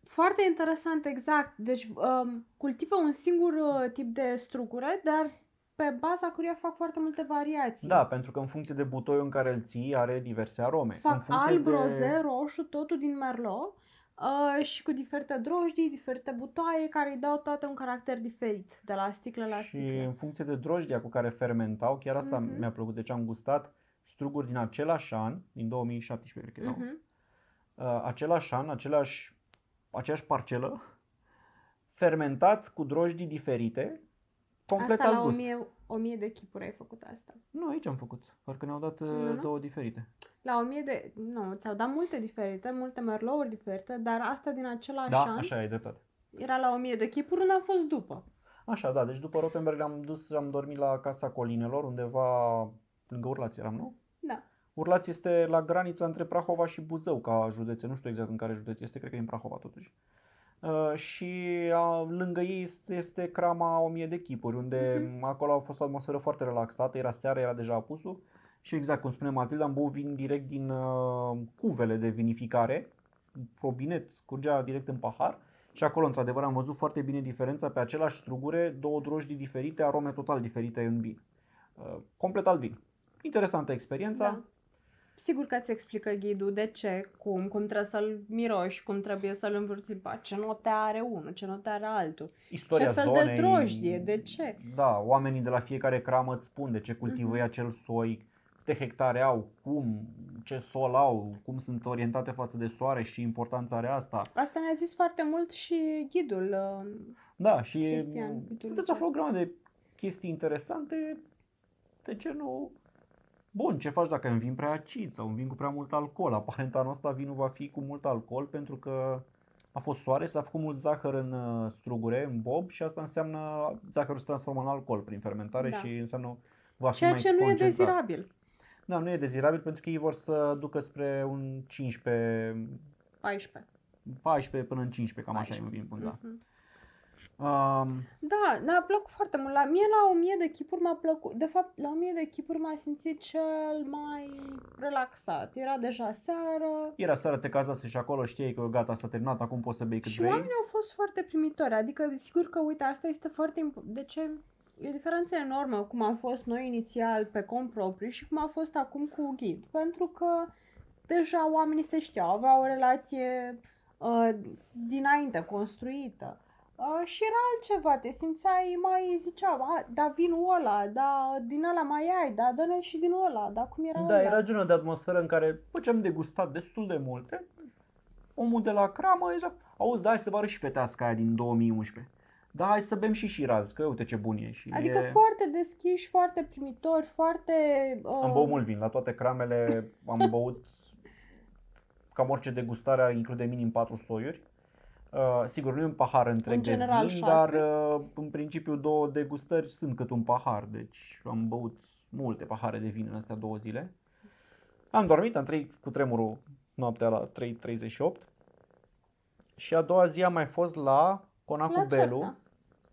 Foarte 0.04 0.44
interesant, 0.48 1.06
exact. 1.06 1.58
Deci 1.58 1.88
um, 1.88 2.46
cultivă 2.58 2.96
un 2.96 3.12
singur 3.12 3.54
uh, 3.54 3.92
tip 3.92 4.14
de 4.14 4.34
strugure, 4.36 5.02
dar 5.04 5.32
pe 5.76 5.98
baza 6.00 6.28
căruia 6.28 6.58
fac 6.62 6.76
foarte 6.76 7.00
multe 7.00 7.26
variații. 7.28 7.88
Da, 7.88 8.06
pentru 8.06 8.32
că 8.32 8.40
în 8.40 8.46
funcție 8.46 8.76
de 8.76 8.84
butoiul 8.84 9.24
în 9.24 9.30
care 9.30 9.54
îl 9.54 9.62
ții, 9.62 9.96
are 9.96 10.20
diverse 10.20 10.62
arome. 10.62 10.94
în 10.94 11.00
Fac 11.00 11.22
funcție 11.22 11.52
alb, 11.52 11.64
de... 11.64 11.72
roze, 11.72 12.22
roșu, 12.22 12.64
totul 12.64 13.00
din 13.00 13.18
merlot 13.18 13.74
uh, 14.22 14.66
și 14.66 14.84
cu 14.84 14.92
diferite 14.92 15.38
drojdii, 15.38 15.90
diferite 15.90 16.32
butoaie 16.32 16.88
care 16.88 17.10
îi 17.10 17.18
dau 17.18 17.38
toate 17.38 17.66
un 17.66 17.76
caracter 17.76 18.20
diferit, 18.20 18.80
de 18.84 18.94
la 18.94 19.12
sticlă 19.12 19.46
la 19.46 19.62
Și 19.62 19.68
sticlă. 19.68 20.04
în 20.06 20.14
funcție 20.14 20.46
de 20.46 20.56
drojdia 20.56 21.02
cu 21.02 21.08
care 21.10 21.30
fermentau, 21.30 21.98
chiar 21.98 22.16
asta 22.16 22.40
Mhm. 22.40 22.60
mi-a 22.60 22.72
plăcut, 22.72 22.96
deci 22.96 23.10
am 23.12 23.26
gustat 23.26 23.74
struguri 24.04 24.48
din 24.48 24.58
același 24.58 25.14
an, 25.14 25.40
din 25.52 25.70
2017, 25.70 26.52
cred 26.52 26.64
că 26.66 26.70
erau. 26.72 26.76
Mhm. 26.90 27.02
uh, 27.76 28.02
același 28.06 28.54
an, 28.54 28.70
același, 28.70 29.36
aceeași 29.92 30.26
parcelă, 30.26 30.82
fermentat 32.02 32.70
cu 32.74 32.84
drojdii 32.84 33.26
diferite, 33.28 34.02
complet 34.66 35.00
Asta 35.00 35.04
alt 35.08 35.16
la 35.18 35.24
gust. 35.24 35.38
1000, 35.40 35.68
1000 35.88 36.16
de 36.16 36.32
chipuri 36.32 36.64
ai 36.64 36.72
făcut 36.72 37.02
asta. 37.14 37.34
Nu, 37.50 37.68
aici 37.70 37.86
am 37.86 37.96
făcut, 37.96 38.36
parcă 38.44 38.66
ne-au 38.66 38.80
dat 38.80 39.00
uh, 39.00 39.08
Nu, 39.08 39.34
nu? 39.34 39.42
două 39.42 39.60
diferite. 39.60 40.10
La 40.48 40.60
1000 40.60 40.82
de... 40.86 41.12
Nu, 41.16 41.54
ți-au 41.54 41.74
dat 41.76 41.88
multe 41.94 42.20
diferite, 42.20 42.72
multe 42.72 43.00
merlouri 43.02 43.50
diferite, 43.50 43.98
dar 43.98 44.20
asta 44.24 44.52
din 44.52 44.66
același 44.66 45.10
Da, 45.10 45.22
an 45.22 45.38
așa 45.38 45.56
ai 45.56 45.68
dreptate. 45.68 46.00
era 46.38 46.58
la 46.58 46.74
1000 46.74 46.96
de 46.96 47.10
chipuri, 47.10 47.42
unde 47.42 47.54
am 47.54 47.62
fost 47.62 47.84
după. 47.84 48.24
Așa, 48.66 48.92
da, 48.92 49.06
deci 49.06 49.20
după 49.20 49.40
Rottenberg 49.40 49.80
am 49.80 50.02
dus, 50.02 50.32
am 50.32 50.50
dormit 50.50 50.78
la 50.78 51.00
Casa 51.00 51.30
Colinelor, 51.30 51.84
undeva 51.84 52.62
lângă 53.08 53.28
Urlați 53.28 53.60
eram, 53.60 53.76
nu? 53.76 53.96
Da. 54.20 54.44
Urlați 54.74 55.10
este 55.10 55.46
la 55.50 55.62
granița 55.62 56.06
între 56.06 56.24
Prahova 56.26 56.66
și 56.66 56.82
Buzău 56.82 57.20
ca 57.20 57.48
județe, 57.52 57.88
nu 57.88 57.96
știu 57.96 58.10
exact 58.10 58.30
în 58.30 58.38
care 58.38 58.54
județ 58.54 58.80
este, 58.80 59.00
cred 59.00 59.10
că 59.12 59.16
e 59.16 59.20
în 59.20 59.26
Prahova 59.26 59.58
totuși. 59.62 59.94
Uh, 60.62 60.94
și 60.96 61.36
a, 61.74 62.02
lângă 62.10 62.42
ei 62.42 62.62
este, 62.62 62.96
este 62.96 63.32
crama 63.32 63.80
1000 63.80 64.08
de 64.08 64.20
chipuri, 64.22 64.56
unde 64.56 65.10
Mhm. 65.16 65.24
acolo 65.24 65.54
a 65.54 65.60
fost 65.60 65.80
o 65.80 65.84
atmosferă 65.84 66.18
foarte 66.18 66.44
relaxată, 66.44 66.98
era 66.98 67.12
seara, 67.12 67.40
era 67.40 67.54
deja 67.54 67.74
apusul 67.74 68.22
și 68.68 68.76
exact 68.76 69.02
cum 69.02 69.12
spune 69.12 69.30
Matilda, 69.30 69.64
am 69.64 69.74
băut 69.74 69.92
vin 69.92 70.16
direct 70.16 70.48
din 70.48 70.70
uh, 70.70 71.38
cuvele 71.62 71.96
de 71.96 72.10
vinificare, 72.10 72.88
robinet, 73.62 74.10
scurgea 74.10 74.62
direct 74.62 74.88
în 74.88 74.96
pahar 74.96 75.38
și 75.72 75.84
acolo 75.84 76.06
într-adevăr 76.06 76.44
am 76.44 76.54
văzut 76.54 76.76
foarte 76.76 77.02
bine 77.02 77.22
diferența 77.22 77.70
pe 77.70 77.80
același 77.80 78.18
strugure, 78.18 78.76
două 78.80 79.00
drojdii 79.00 79.36
diferite, 79.36 79.84
arome 79.84 80.12
total 80.12 80.42
diferite 80.42 80.82
în 80.82 81.02
vin. 81.02 81.20
Uh, 81.76 81.98
complet 82.18 82.48
alt 82.48 82.60
vin. 82.60 82.78
Interesantă 83.22 83.72
experiența. 83.72 84.24
Da. 84.24 84.42
Sigur 85.16 85.46
că 85.46 85.56
îți 85.56 85.72
explică 85.72 86.10
ghidul 86.10 86.54
de 86.54 86.66
ce, 86.66 87.10
cum, 87.18 87.48
cum 87.48 87.66
trebuie 87.66 87.86
să-l 87.86 88.20
miroși, 88.28 88.84
cum 88.84 89.02
trebuie 89.02 89.34
să-l 89.34 89.54
învârți 89.54 89.92
în 89.92 90.00
pat, 90.00 90.22
ce 90.22 90.36
note 90.36 90.70
are 90.70 91.00
unul, 91.00 91.32
ce 91.32 91.46
note 91.46 91.70
are 91.70 91.86
altul. 91.86 92.32
istoria 92.50 92.88
Ce 92.88 92.92
fel 92.92 93.04
zonei, 93.04 93.26
de 93.26 93.42
drojdie, 93.42 94.00
de 94.00 94.22
ce? 94.22 94.58
Da, 94.76 95.00
oamenii 95.06 95.42
de 95.42 95.50
la 95.50 95.60
fiecare 95.60 96.02
cramă 96.02 96.36
îți 96.36 96.46
spun 96.46 96.72
de 96.72 96.80
ce 96.80 96.94
cultivă 96.94 97.28
Mhm. 97.28 97.38
ei 97.38 97.44
acel 97.44 97.70
soi, 97.70 98.27
câte 98.68 98.86
hectare 98.86 99.22
au, 99.22 99.48
cum, 99.64 100.00
ce 100.44 100.58
sol 100.58 100.96
au, 100.96 101.36
cum 101.46 101.58
sunt 101.58 101.86
orientate 101.86 102.32
față 102.32 102.58
de 102.58 102.68
soare 102.68 103.04
și 103.04 103.14
ce 103.14 103.22
importanță 103.22 103.76
are 103.76 103.88
asta. 103.88 104.18
Asta 104.36 104.60
ne-a 104.60 104.74
zis 104.76 104.96
foarte 104.96 105.24
mult 105.32 105.52
și 105.52 106.08
ghidul. 106.12 106.56
uh, 106.84 106.92
Da, 107.36 107.62
și 107.62 107.80
Cristian, 107.80 108.30
ghidul 108.40 108.58
puteți 108.58 108.76
Lucian. 108.76 108.96
afla 108.96 109.06
o 109.08 109.10
grămadă 109.10 109.38
de 109.38 109.52
chestii 109.96 110.30
interesante 110.30 111.18
de 112.04 112.16
genul 112.16 112.70
Bun, 113.52 113.80
ce 113.80 113.90
faci 113.90 114.08
dacă 114.08 114.28
ai 114.28 114.34
un 114.34 114.40
vin 114.40 114.56
prea 114.56 114.72
acid 114.72 115.14
sau 115.14 115.28
un 115.28 115.36
vin 115.36 115.48
cu 115.48 115.56
prea 115.56 115.70
mult 115.70 115.94
alcool? 115.94 116.34
Aparent 116.34 116.76
anul 116.76 116.92
ăsta 116.92 117.12
vinul 117.12 117.36
va 117.36 117.48
fi 117.48 117.70
cu 117.70 117.80
mult 117.80 118.06
alcool 118.06 118.46
pentru 118.46 118.76
că 118.76 119.22
a 119.72 119.80
fost 119.80 120.02
soare, 120.02 120.26
s-a 120.26 120.42
făcut 120.42 120.60
mult 120.62 120.76
zahăr 120.78 121.14
în 121.14 121.32
uh, 121.32 121.70
strugure, 121.70 122.24
în 122.32 122.42
bob 122.42 122.70
și 122.70 122.84
asta 122.84 123.02
înseamnă 123.02 123.40
zahărul 123.92 124.20
se 124.20 124.26
transformă 124.26 124.62
în 124.62 124.68
alcool 124.68 125.00
prin 125.00 125.20
fermentare 125.20 125.70
Da. 125.70 125.78
și 125.78 125.96
înseamnă 125.98 126.38
va 126.78 126.92
fi 126.92 126.98
Ceea 126.98 127.10
mai 127.10 127.20
ce 127.20 127.30
nu 127.32 127.36
e 127.36 127.46
concentrat. 127.46 127.68
dezirabil. 127.78 128.28
Da, 128.88 128.98
nu 129.00 129.10
e 129.10 129.18
dezirabil 129.18 129.60
pentru 129.60 129.82
că 129.82 129.90
ei 129.90 129.98
vor 129.98 130.14
să 130.14 130.58
ducă 130.60 130.80
spre 130.80 131.26
un 131.30 131.62
15, 131.68 132.68
14. 133.20 133.72
14 134.22 134.70
până 134.70 134.82
în 134.82 134.92
15, 134.92 135.34
cam 135.34 135.42
așa 135.42 135.56
e 135.56 135.62
un 135.64 135.70
vin 135.70 135.86
bun, 135.88 136.00
da. 136.04 136.18
Mhm. 136.22 136.46
Um, 137.40 137.90
Da, 138.20 138.60
mi-a 138.66 138.84
plăcut 138.88 139.10
foarte 139.10 139.38
mult. 139.38 139.54
La 139.54 139.66
mie 139.66 139.82
la 139.90 140.12
1000 140.12 140.36
de 140.40 140.48
chipuri 140.48 140.82
m-a 140.82 140.96
plăcut. 140.96 141.34
De 141.34 141.46
fapt, 141.46 141.78
la 141.80 141.90
1000 141.90 142.12
de 142.16 142.26
chipuri 142.26 142.60
m-a 142.60 142.76
simțit 142.76 143.20
cel 143.20 143.86
mai 143.90 144.40
relaxat. 144.80 145.56
Era 145.56 145.78
deja 145.78 146.12
seară 146.12 146.94
era 146.96 147.14
seara, 147.16 147.38
te 147.38 147.50
cazase 147.50 147.88
și 147.88 147.98
acolo, 147.98 148.26
știai 148.26 148.54
că 148.54 148.68
gata, 148.72 148.94
s-a 148.94 149.08
terminat, 149.08 149.42
acum 149.42 149.62
poți 149.62 149.78
să 149.78 149.86
bei 149.86 150.00
cât 150.00 150.12
și 150.12 150.18
vrei. 150.18 150.32
oamenii 150.32 150.54
au 150.62 150.68
fost 150.70 150.94
foarte 150.94 151.24
primitori. 151.28 151.74
Adică, 151.74 152.12
sigur 152.14 152.46
că, 152.50 152.60
uite, 152.60 152.84
asta 152.84 153.08
este 153.08 153.28
foarte 153.28 153.60
important. 153.60 153.94
De 153.94 154.04
ce? 154.04 154.30
E 154.82 154.88
o 154.88 154.92
diferență 154.92 155.36
enormă 155.36 155.84
cum 155.84 156.02
am 156.02 156.16
fost 156.16 156.46
noi 156.46 156.68
inițial 156.68 157.26
pe 157.26 157.42
cont 157.42 157.72
propriu 157.72 158.10
și 158.10 158.28
cum 158.28 158.38
a 158.38 158.48
fost 158.48 158.76
acum 158.76 159.06
cu 159.06 159.34
ghid. 159.38 159.64
Pentru 159.72 160.06
că 160.06 160.46
deja 161.06 161.52
oamenii 161.52 161.84
se 161.84 162.00
știau, 162.00 162.30
aveau 162.36 162.62
o 162.62 162.66
relație 162.66 163.60
uh, 163.98 164.30
dinainte 164.72 165.44
construită. 165.44 166.38
Uh, 166.76 167.02
și 167.04 167.24
era 167.24 167.36
altceva, 167.54 167.98
te 167.98 168.12
simțeai 168.12 168.78
mai, 168.82 169.16
ziceau, 169.18 169.62
a, 169.62 169.86
da 169.94 170.14
vinul 170.16 170.56
ăla, 170.60 170.88
da 170.88 171.38
din 171.42 171.64
ăla 171.64 171.82
mai 171.82 172.12
ai, 172.22 172.32
da 172.32 172.52
dă 172.56 172.78
și 172.80 172.98
din 172.98 173.12
ăla, 173.28 173.50
da 173.54 173.62
cum 173.62 173.86
era 173.86 174.00
Da, 174.00 174.14
ăla. 174.14 174.22
era 174.22 174.42
genul 174.42 174.66
de 174.66 174.74
atmosferă 174.74 175.20
în 175.20 175.28
care, 175.28 175.52
după 175.52 175.80
ce 175.80 175.90
am 175.90 176.02
degustat 176.02 176.52
destul 176.52 176.88
de 176.88 176.98
multe, 177.06 177.46
omul 178.34 178.62
de 178.62 178.72
la 178.72 178.92
cramă 178.92 179.32
zicea, 179.36 179.54
auzi, 179.78 180.02
da, 180.02 180.10
hai 180.10 180.20
să 180.20 180.30
vă 180.30 180.38
arăt 180.38 180.50
și 180.50 180.58
feteasca 180.58 181.06
aia 181.06 181.14
din 181.14 181.36
2011. 181.36 182.12
Da, 182.58 182.66
hai 182.66 182.82
să 182.82 182.96
bem 182.96 183.12
și 183.12 183.28
Shiraz, 183.28 183.72
că 183.72 183.86
uite 183.86 184.04
ce 184.04 184.16
bun 184.16 184.38
e. 184.38 184.52
Și 184.52 184.70
Adică 184.74 184.98
e... 184.98 185.02
foarte 185.02 185.50
deschiși, 185.52 186.08
foarte 186.08 186.48
primitori, 186.50 187.06
foarte... 187.06 187.54
Uh, 188.04 188.20
Am 188.22 188.32
băut 188.34 188.50
mult 188.50 188.66
vin, 188.66 188.78
la 188.80 188.88
toate 188.88 189.16
cramele 189.16 189.88
am 190.06 190.28
băut, 190.30 190.66
cam 192.14 192.30
orice 192.30 192.52
degustare 192.52 193.16
include 193.16 193.44
minim 193.44 193.72
4 193.72 193.96
soiuri. 193.96 194.42
Uh, 195.12 195.44
sigur, 195.46 195.74
nu 195.74 195.82
e 195.82 195.84
un 195.84 195.94
pahar 195.94 196.28
întreg 196.28 196.56
În 196.56 196.64
general, 196.64 197.06
de 197.06 197.12
vin, 197.14 197.22
șase. 197.22 197.52
dar 197.52 197.64
uh, 197.64 198.02
în 198.14 198.30
principiu 198.30 198.76
două 198.76 199.08
degustări 199.08 199.70
sunt 199.70 199.96
cât 199.96 200.10
un 200.10 200.22
pahar, 200.22 200.64
deci 200.72 201.22
am 201.24 201.48
băut 201.48 201.80
multe 202.10 202.46
pahare 202.46 202.78
de 202.78 202.88
vin 202.88 203.08
în 203.10 203.16
astea 203.16 203.36
două 203.36 203.58
zile. 203.58 203.92
Am 204.90 205.08
dormit, 205.08 205.36
am 205.36 205.44
trăit 205.44 205.74
cu 205.82 205.90
tremurul 205.90 206.38
noaptea 206.74 207.08
la 207.08 207.30
3.38 207.40 208.28
și 209.56 209.76
a 209.76 209.82
doua 209.82 210.06
zi 210.06 210.24
am 210.24 210.34
mai 210.34 210.46
fost 210.46 210.76
la 210.76 211.28
Conacu 211.46 211.74
la 211.74 211.84
Belu. 211.84 212.18
Certa. 212.18 212.38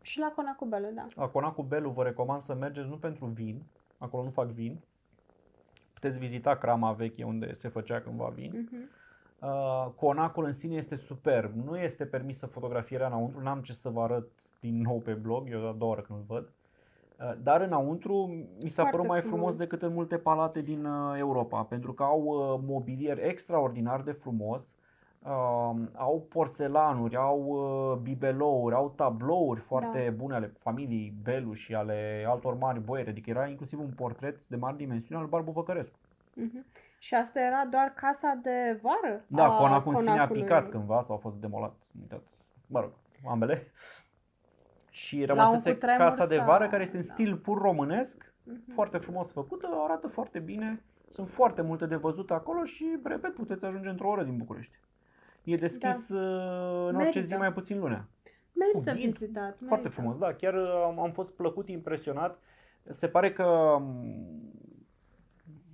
Și 0.05 0.19
la 0.19 0.33
Conacu 0.37 0.65
Belu, 0.65 0.91
da. 0.95 1.05
La 1.15 1.29
Conacu 1.29 1.63
Belu 1.63 1.91
vă 1.91 2.03
recomand 2.03 2.41
să 2.41 2.55
mergeți 2.55 2.89
nu 2.89 2.97
pentru 2.97 3.27
vin, 3.27 3.63
acolo 3.99 4.23
nu 4.23 4.31
fac 4.31 4.47
vin. 4.47 4.81
Puteți 5.93 6.19
vizita 6.19 6.57
crama 6.57 6.93
veche 6.93 7.25
unde 7.25 7.53
se 7.53 7.69
făcea 7.69 8.01
cândva 8.01 8.29
vin. 8.35 8.69
Mhm. 8.71 8.91
Uh, 9.39 9.91
conacul 9.97 10.45
în 10.45 10.53
sine 10.53 10.75
este 10.75 10.97
superb. 10.97 11.55
Nu 11.65 11.79
este 11.79 12.05
permisă 12.07 12.47
fotografierea 12.47 13.07
înăuntru, 13.07 13.41
n-am 13.41 13.63
ce 13.63 13.73
să 13.73 13.89
vă 13.89 14.03
arăt 14.03 14.29
din 14.61 14.81
nou 14.81 15.01
pe 15.01 15.13
blog, 15.13 15.51
eu 15.51 15.69
a 15.69 15.73
doua 15.73 15.91
oară 15.91 16.01
când 16.01 16.19
îl 16.19 16.25
văd. 16.29 16.53
Uh, 17.21 17.33
dar 17.43 17.61
înăuntru 17.61 18.27
mi 18.63 18.69
s-a 18.69 18.83
Foarte 18.83 18.91
părut 18.91 19.07
mai 19.07 19.21
frumos. 19.21 19.39
frumos. 19.39 19.57
decât 19.57 19.83
în 19.83 19.93
multe 19.93 20.19
palate 20.19 20.61
din 20.61 20.85
uh, 20.85 21.19
Europa, 21.19 21.63
pentru 21.63 21.93
că 21.93 22.03
au 22.03 22.23
uh, 22.23 22.61
mobilier 22.67 23.25
extraordinar 23.25 24.03
de 24.03 24.13
frumos. 24.13 24.75
Uh, 25.25 25.75
au 25.95 26.27
porțelanuri, 26.29 27.17
au 27.17 27.41
uh, 27.45 27.99
bibelouri, 28.03 28.75
au 28.75 28.93
tablouri 28.97 29.61
foarte 29.61 30.05
Da. 30.05 30.11
bune 30.17 30.35
ale 30.35 30.53
familiei 30.59 31.15
Belu 31.23 31.53
și 31.53 31.75
ale 31.75 32.25
altor 32.29 32.55
mari 32.59 32.81
boieri. 32.81 33.09
Adică 33.09 33.31
era 33.31 33.47
inclusiv 33.47 33.81
un 33.81 33.91
portret 33.97 34.47
de 34.47 34.57
mari 34.57 34.77
dimensiuni 34.77 35.21
al 35.21 35.27
Barbu 35.29 35.51
Văcărescu. 35.51 35.99
Mhm. 36.35 36.65
Și 36.99 37.15
asta 37.15 37.41
era 37.41 37.65
doar 37.71 37.93
casa 37.97 38.39
de 38.43 38.81
vară? 38.83 39.25
Da, 39.27 39.45
a 39.45 39.57
conacul 39.59 39.91
în 39.95 39.97
sine 39.97 40.11
a 40.11 40.15
conacului. 40.15 40.43
picat 40.43 40.69
cândva 40.71 41.01
sau 41.03 41.15
a 41.17 41.19
fost 41.19 41.37
demolat. 41.37 41.75
am 41.95 42.01
Uitat. 42.01 42.23
Mă 42.67 42.81
rog, 42.81 42.91
ambele. 43.29 43.67
Și 44.91 45.17
un 45.21 45.27
rămăsese 45.27 45.73
cutremur 45.73 45.99
casa 45.99 46.27
de 46.27 46.37
sau- 46.37 46.47
vară 46.47 46.69
care 46.69 46.83
este 46.83 46.97
în 46.97 47.03
da. 47.07 47.13
stil 47.13 47.37
pur 47.37 47.59
românesc, 47.61 48.35
Mhm. 48.45 48.71
foarte 48.73 48.99
frumos 48.99 49.33
făcută, 49.33 49.69
arată 49.85 50.09
foarte 50.09 50.39
bine. 50.39 50.83
Sunt 51.09 51.29
foarte 51.29 51.63
multe 51.63 51.87
de 51.87 51.97
văzut 51.97 52.31
acolo 52.31 52.65
și, 52.65 52.99
repet, 53.05 53.35
puteți 53.35 53.65
ajunge 53.65 53.89
într-o 53.89 54.09
oră 54.09 54.23
din 54.23 54.37
București. 54.37 54.79
E 55.45 55.57
deschis 55.57 56.09
uh, 56.09 56.21
în 56.89 56.95
orice 56.95 56.97
Merită. 56.97 57.21
zi 57.21 57.35
mai 57.35 57.53
puțin 57.53 57.79
lunea. 57.79 58.09
Merită 58.53 58.91
Cu 58.91 58.97
ghid. 58.97 59.05
vizitat. 59.11 59.57
Foarte 59.57 59.67
merită. 59.69 59.89
frumos, 59.89 60.19
da, 60.19 60.35
chiar 60.35 60.55
uh, 60.55 60.83
am, 60.85 60.99
am 61.01 61.13
fost 61.13 61.33
plăcut 61.33 61.69
impresionat. 61.69 62.39
Se 62.91 63.09
pare 63.09 63.33
că 63.33 63.45
um, 63.45 64.53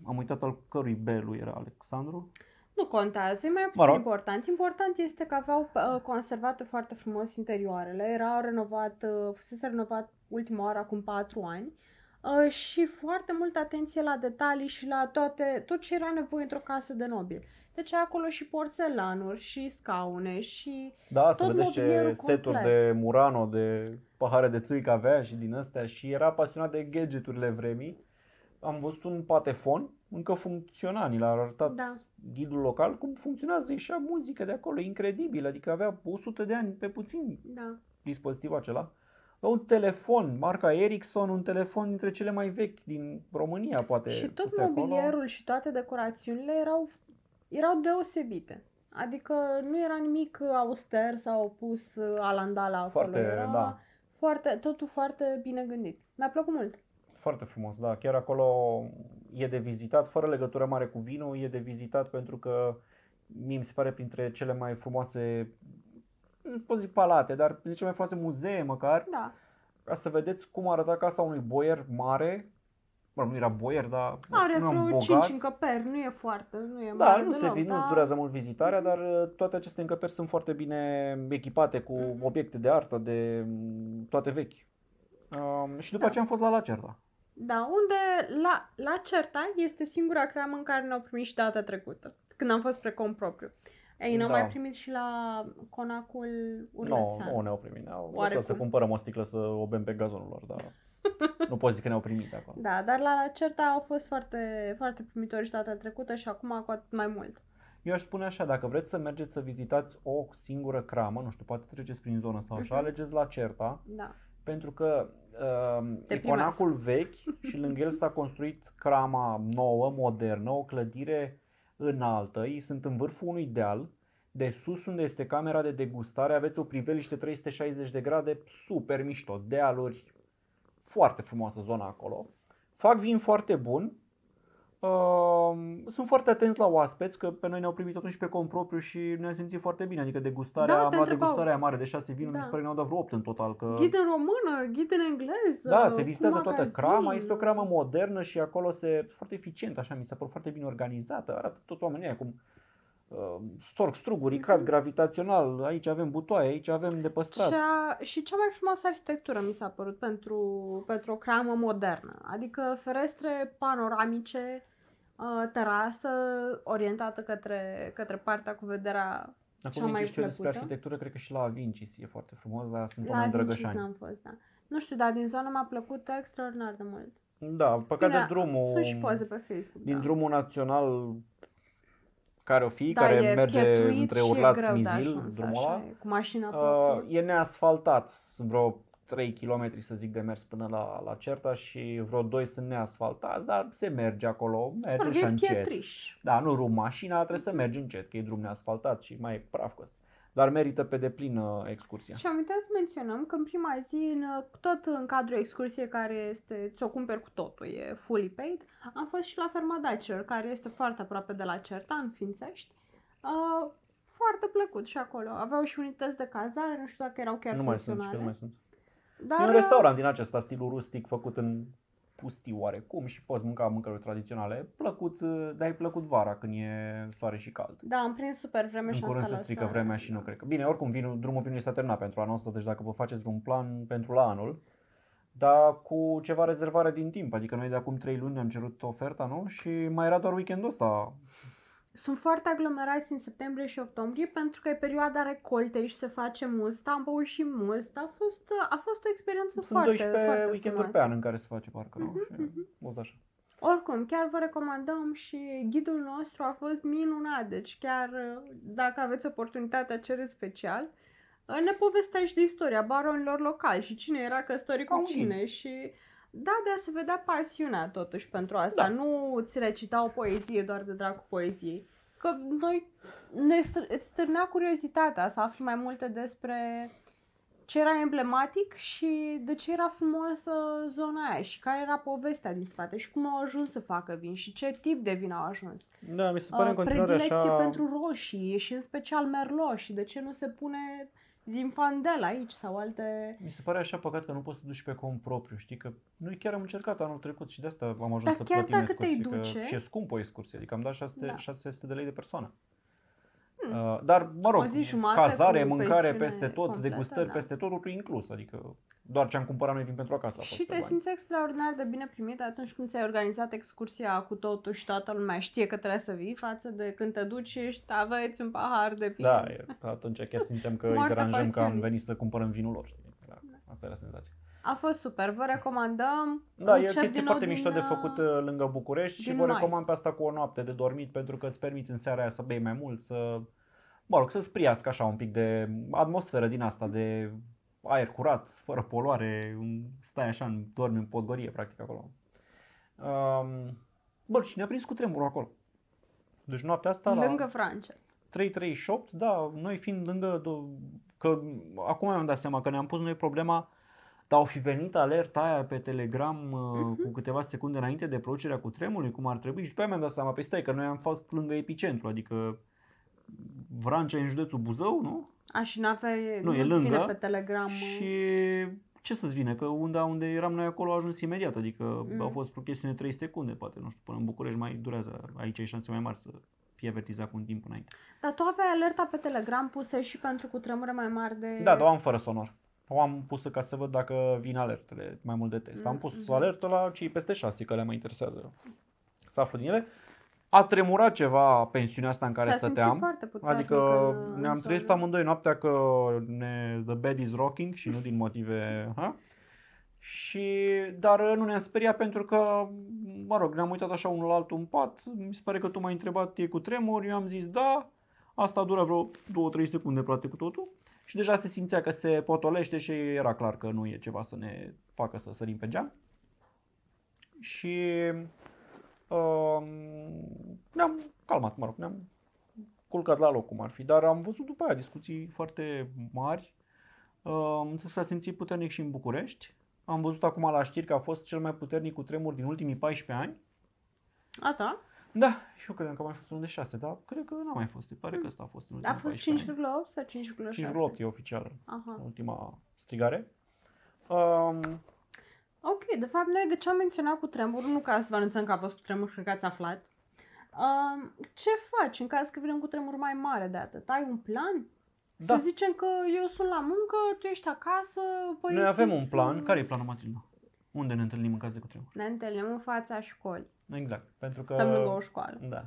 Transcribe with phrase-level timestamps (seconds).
[0.04, 2.30] am uitat al cărui Belu era Alexandru.
[2.74, 3.94] Nu Nu contează, e mai puțin Mă rog.
[3.96, 4.46] important.
[4.46, 10.64] Important este că aveau uh, conservate foarte frumos interioarele, erau renovat, uh, fusese renovat ultima
[10.64, 11.72] oară acum 4 ani uh,
[12.48, 16.94] și foarte multă atenție la detalii și la toate, tot ce era nevoie într-o casă
[16.94, 17.42] de nobil.
[17.74, 22.54] Deci ai acolo și porțelanuri, și scaune, și Da, să Tot vedeți ce mobilierul seturi
[22.56, 22.84] complet.
[22.84, 27.48] de Murano, de pahare de țuică avea și din astea și era pasionat de gadgeturile
[27.50, 28.04] vremii.
[28.60, 31.96] Am văzut un patefon, încă funcționa, ni l-a arătat da.
[32.34, 36.88] ghidul local cum funcționează, ieșea muzică de acolo, incredibil, adică avea 100 de ani pe
[36.88, 37.76] puțin Da.
[38.02, 38.92] dispozitivul acela.
[39.40, 44.44] Un telefon, marca Ericsson, un telefon dintre cele mai vechi din România, poate Și tot
[44.44, 44.80] puse acolo.
[44.80, 46.88] mobilierul și toate decorațiunile erau,
[47.48, 48.62] erau deosebite.
[48.92, 52.90] Adică nu era nimic auster sau pus uh, alandala acolo.
[52.90, 53.78] Foarte, era da.
[54.10, 56.00] foarte, totul foarte bine gândit.
[56.14, 56.78] Mi-a plăcut mult.
[57.18, 57.96] Foarte frumos, da.
[57.96, 58.46] Chiar acolo
[59.32, 62.76] e de vizitat, fără legătură mare cu vinul, e de vizitat pentru că
[63.26, 65.52] mie mi se pare printre cele mai frumoase,
[66.42, 69.32] nu pot zic palate, dar printre cele mai frumoase muzee măcar, Da.
[69.84, 72.50] ca să vedeți cum arăta casa unui boier mare.
[73.12, 75.00] Bă, nu era boier, dar Are nu era un vreo bogat.
[75.22, 77.76] 5 încăperi, nu e foarte, nu e Da, mare nu, se, deloc, vi- da.
[77.76, 82.24] nu durează mult vizitarea, dar uh, toate aceste încăperi sunt foarte bine echipate cu Mhm.
[82.24, 84.52] obiecte de artă, de mm, toate vechi.
[85.38, 86.08] Um, și după Da.
[86.08, 86.98] aceea am fost la Lacerda.
[87.32, 92.14] Da, unde la, la Certa este singura cramă în care ne-au primit și data trecută,
[92.36, 93.50] când am fost precom propriu.
[94.00, 94.34] Ei, n-am Da.
[94.38, 95.06] mai primit și la
[95.68, 96.26] conacul
[96.72, 97.30] Nu, Urlățean.
[97.34, 97.84] nu ne-au primit.
[97.84, 98.40] Ne-au lăsat Oarecum.
[98.42, 100.72] să cumpărăm o sticlă să o bem pe gazonul lor, dar
[101.50, 102.56] nu pot zic că ne-au primit acolo.
[102.60, 106.70] Da, dar la Certa au fost foarte, foarte primitori și data trecută și acum cu
[106.70, 107.42] atât mai mult.
[107.82, 111.44] Eu aș spune așa, dacă vreți să mergeți să vizitați o singură cramă, nu știu,
[111.44, 112.84] poate treceți prin zonă sau așa, Mhm.
[112.84, 114.14] alegeți la Certa, Da.
[114.42, 116.28] pentru că uh, Te e primesc.
[116.28, 121.39] conacul vechi și lângă el s-a construit crama nouă, modernă, o clădire
[121.80, 123.88] înaltă, ei sunt în vârful unui deal,
[124.30, 129.42] de sus unde este camera de degustare aveți o priveliște 360 de grade, super mișto,
[129.46, 130.04] dealuri,
[130.82, 132.26] foarte frumoasă zona acolo.
[132.74, 133.92] Fac vin foarte bun,
[134.80, 135.56] Uh,
[135.88, 139.16] sunt foarte atenți la oaspeți, că pe noi ne-au primit atunci pe cont propriu și
[139.18, 140.00] ne-am simțit foarte bine.
[140.00, 141.18] Adică degustarea, Da, am te luat întrebau.
[141.28, 142.38] degustarea aia mare de 6 vinuri, Da.
[142.38, 143.56] mi se pare că ne-au dat vreo 8 în total.
[143.56, 143.74] Că...
[143.78, 145.68] Ghid în română, ghid în engleză.
[145.68, 146.72] Da, se cu vizitează toată magazin.
[146.72, 150.50] crama, este o cramă modernă și acolo se foarte eficient, așa mi s-a părut foarte
[150.50, 152.34] bine organizată, arată tot oamenii aia cum
[153.08, 154.44] uh, storc, struguri, Mhm.
[154.44, 157.48] cad gravitațional, aici avem butoaie, aici avem de păstrat.
[157.48, 160.38] Cea, și cea mai frumoasă arhitectură mi s-a părut pentru,
[160.86, 162.18] pentru o cramă modernă.
[162.22, 164.68] Adică ferestre panoramice, uh,
[165.52, 166.08] terasă
[166.64, 170.58] orientată către, către partea cu vederea Acum cea din mai ce știu despre plăcută.
[170.64, 173.78] arhitectură, cred că și la Avincis e foarte frumos, dar sunt La oameni Vincis drăgășani.
[173.78, 174.30] n-am fost, da.
[174.66, 177.08] Nu știu, dar din zonă mi-a plăcut extraordinar de mult.
[177.56, 178.64] Da, păcat Bine, de drumul.
[178.64, 180.00] Sunt și poze pe Facebook, din da.
[180.00, 181.14] drumul național
[182.42, 184.98] care o fi, da, care e merge pietruit între și e Urlați greu de Mizil,
[184.98, 185.82] ajuns, drumul așa, ăla.
[185.84, 187.18] e, cu mașina Uh, proprie.
[187.18, 188.76] e neasfaltat, sunt vreo
[189.10, 193.46] 3 km să zic de mers până la, la Certa și vreo 2 sunt neasfaltați,
[193.46, 195.48] dar se merge acolo, merge Vorbim și încet.
[195.48, 196.18] pietriș.
[196.22, 199.46] Da, nu rum mașina, trebuie să mergi încet, că e drum neasfaltat și mai e
[199.50, 199.96] praf cu asta.
[200.32, 202.16] Dar merită pe deplin uh, excursia.
[202.16, 204.24] Și am uitat să menționăm că în prima zi, în,
[204.60, 208.62] tot în cadrul excursiei care este, ți-o cumperi cu totul, e fully paid,
[208.94, 212.72] am fost și la Ferma Dacer, care este foarte aproape de la Certa, în Fințești.
[213.22, 213.70] Uh,
[214.02, 215.30] foarte plăcut și acolo.
[215.30, 218.16] Aveau și unități de cazare, nu știu dacă erau chiar nu mai sunt, funcționale.
[218.16, 218.52] că nu mai sunt.
[219.22, 221.64] Dar, e un restaurant din acesta, stilul rustic, făcut în
[222.14, 224.68] pustiu oarecum și poți mânca mâncăruri tradiționale.
[224.76, 227.78] Plăcut, uh, dar e plăcut vara când e soare și cald.
[227.82, 229.78] Da, am prins super vreme și În am curând stat se la strică soare.
[229.78, 230.44] vremea și nu cred că...
[230.44, 233.40] Bine, oricum vinul, drumul vinului s-a terminat pentru anul ăsta, deci dacă vă faceți vreun
[233.40, 234.62] plan pentru la anul,
[235.32, 239.26] dar cu ceva rezervare din timp, adică noi de acum 3 luni am cerut oferta,
[239.26, 239.44] nu?
[239.46, 241.12] Și mai era doar weekendul ăsta.
[241.92, 246.46] Sunt foarte aglomerați în septembrie și octombrie pentru că e perioada recoltei și se face
[246.46, 246.88] must.
[246.88, 247.96] Am băut și must.
[247.96, 250.98] A fost, a fost o experiență Sunt foarte, 12 foarte weekenduri frumoasă.
[250.98, 252.04] pe an în care se face parcă, nu?
[252.04, 252.66] Mhm, Și mhm.
[252.82, 253.14] fost așa.
[253.62, 258.10] Oricum, chiar vă recomandăm și ghidul nostru a fost minunat, deci chiar
[258.62, 260.88] dacă aveți oportunitatea, cereți special.
[261.64, 265.16] Ne povestea și de istoria baronilor locali și cine era căsătorit Ca cu un ghid.
[265.16, 265.92] cine și
[266.30, 268.82] da, de a se vedea pasiunea totuși pentru asta.
[268.82, 268.94] Da.
[268.94, 271.88] Nu îți recita o poezie doar de dragul poeziei.
[272.16, 272.86] Că noi
[273.34, 276.90] ne stâr- îți stârnea curiozitatea să afli mai multe despre
[277.64, 280.52] ce era emblematic și de ce era frumoasă
[280.86, 284.34] zona aia și care era povestea din spate și cum au ajuns să facă vin
[284.34, 285.88] și ce tip de vin au ajuns.
[286.14, 287.56] Da, mi se pare în Uh, continuare predilecție așa...
[287.56, 291.10] pentru roșii și în special merlot și de ce nu se pune
[291.50, 293.36] zinfandel aici sau alte...
[293.42, 295.76] Mi se pare așa păcat că nu poți să duci pe cont propriu, știi?
[295.76, 298.64] Că noi chiar am încercat anul trecut și de asta am ajuns Dar să chiar
[298.64, 301.26] plătim dacă te-ai excursii, duce- Că și e scumpă o excursie, adică am dat 600,
[301.26, 301.36] Da.
[301.36, 302.54] 600 de lei de persoană.
[303.72, 307.26] Uh, dar, mă rog, O zi jumate cazare, cu mâncare pensiune peste tot, completă, degustări
[307.26, 307.32] da.
[307.32, 308.30] peste tot, totul inclus.
[308.30, 310.84] Adică doar ce am cumpărat noi vin pentru acasă a fost Și pe te bani.
[310.84, 315.38] simți extraordinar de bine primit atunci când ți-ai organizat excursia cu totul și toată lumea
[315.38, 318.94] știe că trebuie să vii față de când te duci și ești, aveți un pahar
[318.94, 319.24] de vin.
[319.24, 321.80] Da, e, atunci chiar simțeam că îi Moartea deranjăm că am pasiunii.
[321.80, 322.86] venit să cumpărăm vinul lor.
[322.86, 323.14] știi?
[323.26, 323.38] Da,
[323.70, 324.32] asta era senzația.
[324.62, 326.42] A fost super, vă recomandăm.
[326.54, 328.66] Da, e o Încep chestie din nou foarte din, mișto de uh, făcut uh, lângă
[328.72, 329.54] București și din vă mai.
[329.54, 332.30] recomand pe asta cu o noapte de dormit pentru că îți permiți în seara aia
[332.30, 333.40] să bei mai mult, să,
[334.06, 337.32] mă rog, să-ți priască așa un pic de atmosferă din asta, de
[337.82, 342.10] aer curat, fără poluare, un- stai așa, în- dormi în podgorie practic acolo.
[342.96, 343.76] Um,
[344.26, 345.48] bă, și ne-a prins cu tremurul acolo.
[346.44, 347.24] Deci noaptea asta la...
[347.26, 347.94] Lângă Francia.
[348.30, 350.78] 338, da, noi fiind lângă, do-
[351.18, 351.40] că
[351.88, 353.68] acum mi-am dat seama că ne-am pus noi problema,
[354.30, 358.58] dar au fi venit alerta aia pe Telegram uh, cu câteva secunde înainte de producerea
[358.58, 360.84] cu tremurului, cum ar trebui și după aia mi-am dat seama, pe stai că noi
[360.84, 362.58] am fost lângă epicentru, adică
[363.80, 365.30] Vrancea e în județul Buzău, nu?
[365.52, 367.68] A, și n-aveai, Nu, e nu-ți vine lângă pe Telegram.
[367.68, 368.14] Și
[369.02, 372.14] ce să-ți vină, că unde, unde eram noi acolo a ajuns imediat, adică Mm.
[372.14, 372.20] mm.
[372.20, 375.58] au fost o chestiune 3 secunde, poate, nu știu, până în București mai durează, aici
[375.58, 376.30] e șanse mai mari să
[376.74, 377.96] fie avertizat cu un timp înainte.
[378.20, 381.60] Dar tu aveai alerta pe Telegram pusă și pentru cutremure mai mari de...
[381.62, 382.54] Da, dar o am fără sonor.
[382.92, 385.86] O am pusă ca să văd dacă vin alertele mai mult de test.
[385.86, 386.32] Am pus Mhm.
[386.32, 388.52] alertă la cei peste 6, că le mă interesează
[389.28, 389.86] să aflu din ele.
[390.48, 392.98] A tremurat ceva pensiunea asta în care S-a simțit stăteam.
[392.98, 394.66] foarte puternic Adică în- în ne-am zonă.
[394.66, 395.72] trezit amândoi noaptea că
[396.26, 398.92] ne, the bed is rocking și nu din motive...
[398.96, 399.16] Ha?
[400.00, 400.48] Și,
[400.98, 402.68] dar nu ne-am speriat pentru că,
[403.26, 405.02] mă rog, ne-am uitat așa unul la altul în pat.
[405.16, 407.88] Mi se pare că tu m-ai întrebat, e cu tremur, eu am zis da.
[408.34, 410.68] Asta dură vreo 2-3 secunde, practic, cu totul.
[411.10, 414.36] Și deja se simțea că se potolește și era clar că nu e ceva să
[414.36, 415.92] ne facă să sărim pe geam.
[417.40, 417.88] Și
[419.08, 419.64] um,
[420.72, 422.08] ne-am calmat, mă rog, ne-am
[422.88, 426.54] culcat la loc cum ar fi, dar am văzut după aia discuții foarte mari.
[427.22, 429.54] Um, s-a simțit puternic și în București.
[429.84, 432.76] Am văzut acum la știri că a fost cel mai puternic cu tremur din ultimii
[432.76, 433.36] 14 ani.
[434.40, 434.80] A, da?
[435.12, 437.52] Da, și eu credeam că a mai fost unul de 6, dar cred că n-a
[437.52, 437.88] mai fost.
[437.88, 439.58] Se pare că ăsta a fost în A ultimii fost 14 ani.
[439.82, 440.92] 5,8 sau 5,6?
[440.94, 442.00] 5,8 e oficial, Aha.
[442.04, 443.30] ultima strigare.
[444.08, 444.80] Um,
[445.62, 448.44] Ok, de fapt noi de ce am menționat cu tremur, nu ca să vă anunțăm
[448.44, 449.86] că a fost cu tremur, cred că ați aflat.
[450.58, 453.88] Um, ce faci în caz că vine un cutremur mai mare de atât?
[453.88, 454.66] Ai un plan?
[455.16, 455.34] Da.
[455.36, 455.86] Să zicem că
[456.20, 458.00] eu sunt la muncă, tu ești acasă,
[458.40, 459.32] părinții noi avem un plan.
[459.34, 460.24] sunt- Care e planul, Matilda?
[460.70, 461.88] Unde ne întâlnim în caz de cutremur?
[461.94, 463.50] Ne întâlnim în fața școlii.
[463.72, 464.54] Exact, pentru că...
[464.54, 465.38] Stăm lângă o școală.
[465.42, 465.64] Da.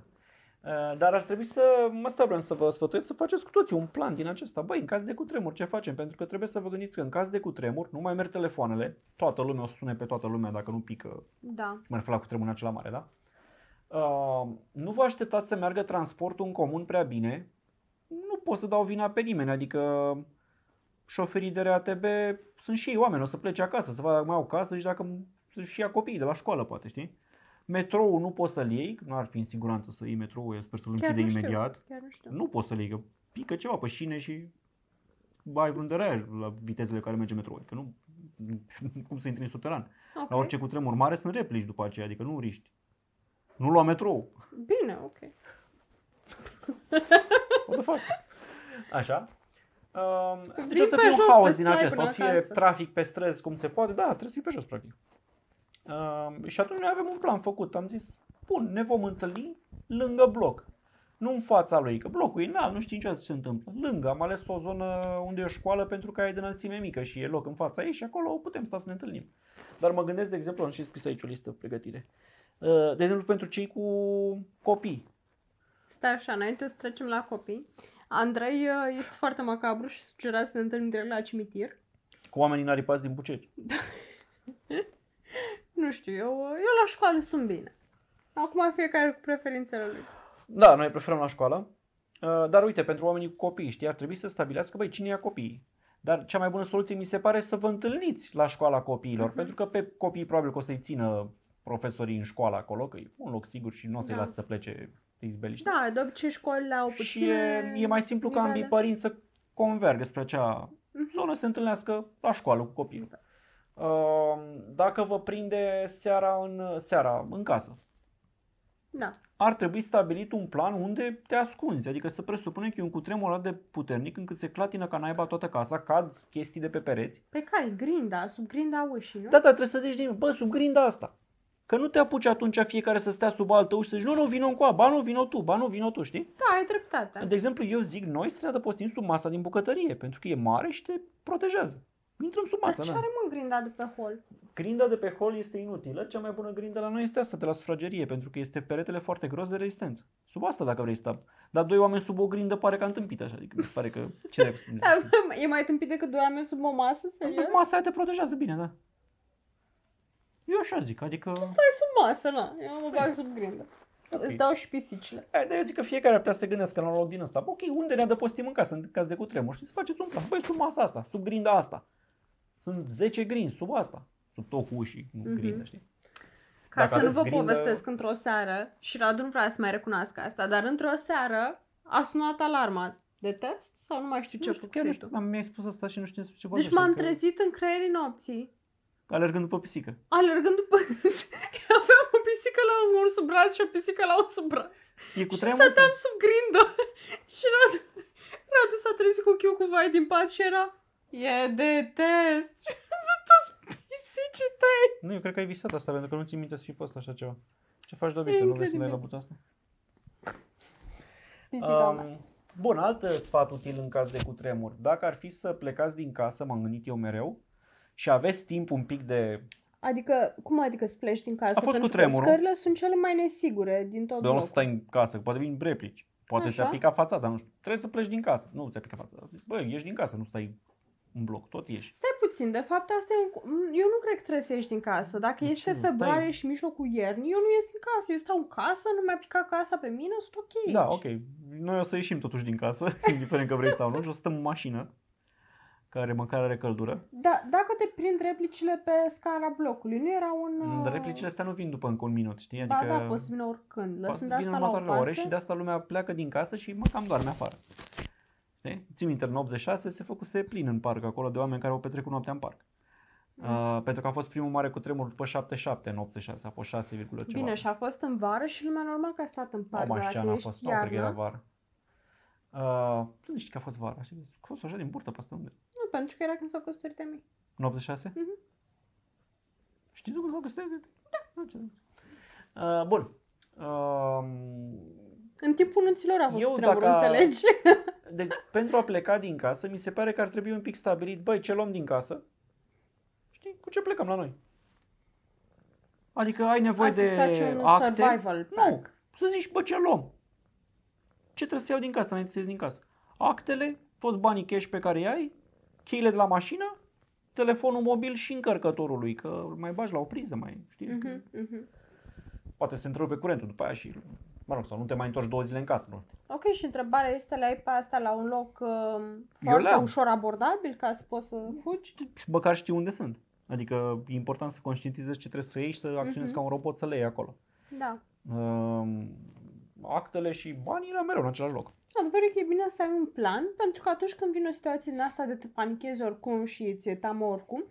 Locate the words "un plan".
3.75-4.15, 57.11-57.39, 120.31-120.73, 170.01-170.23, 332.99-333.43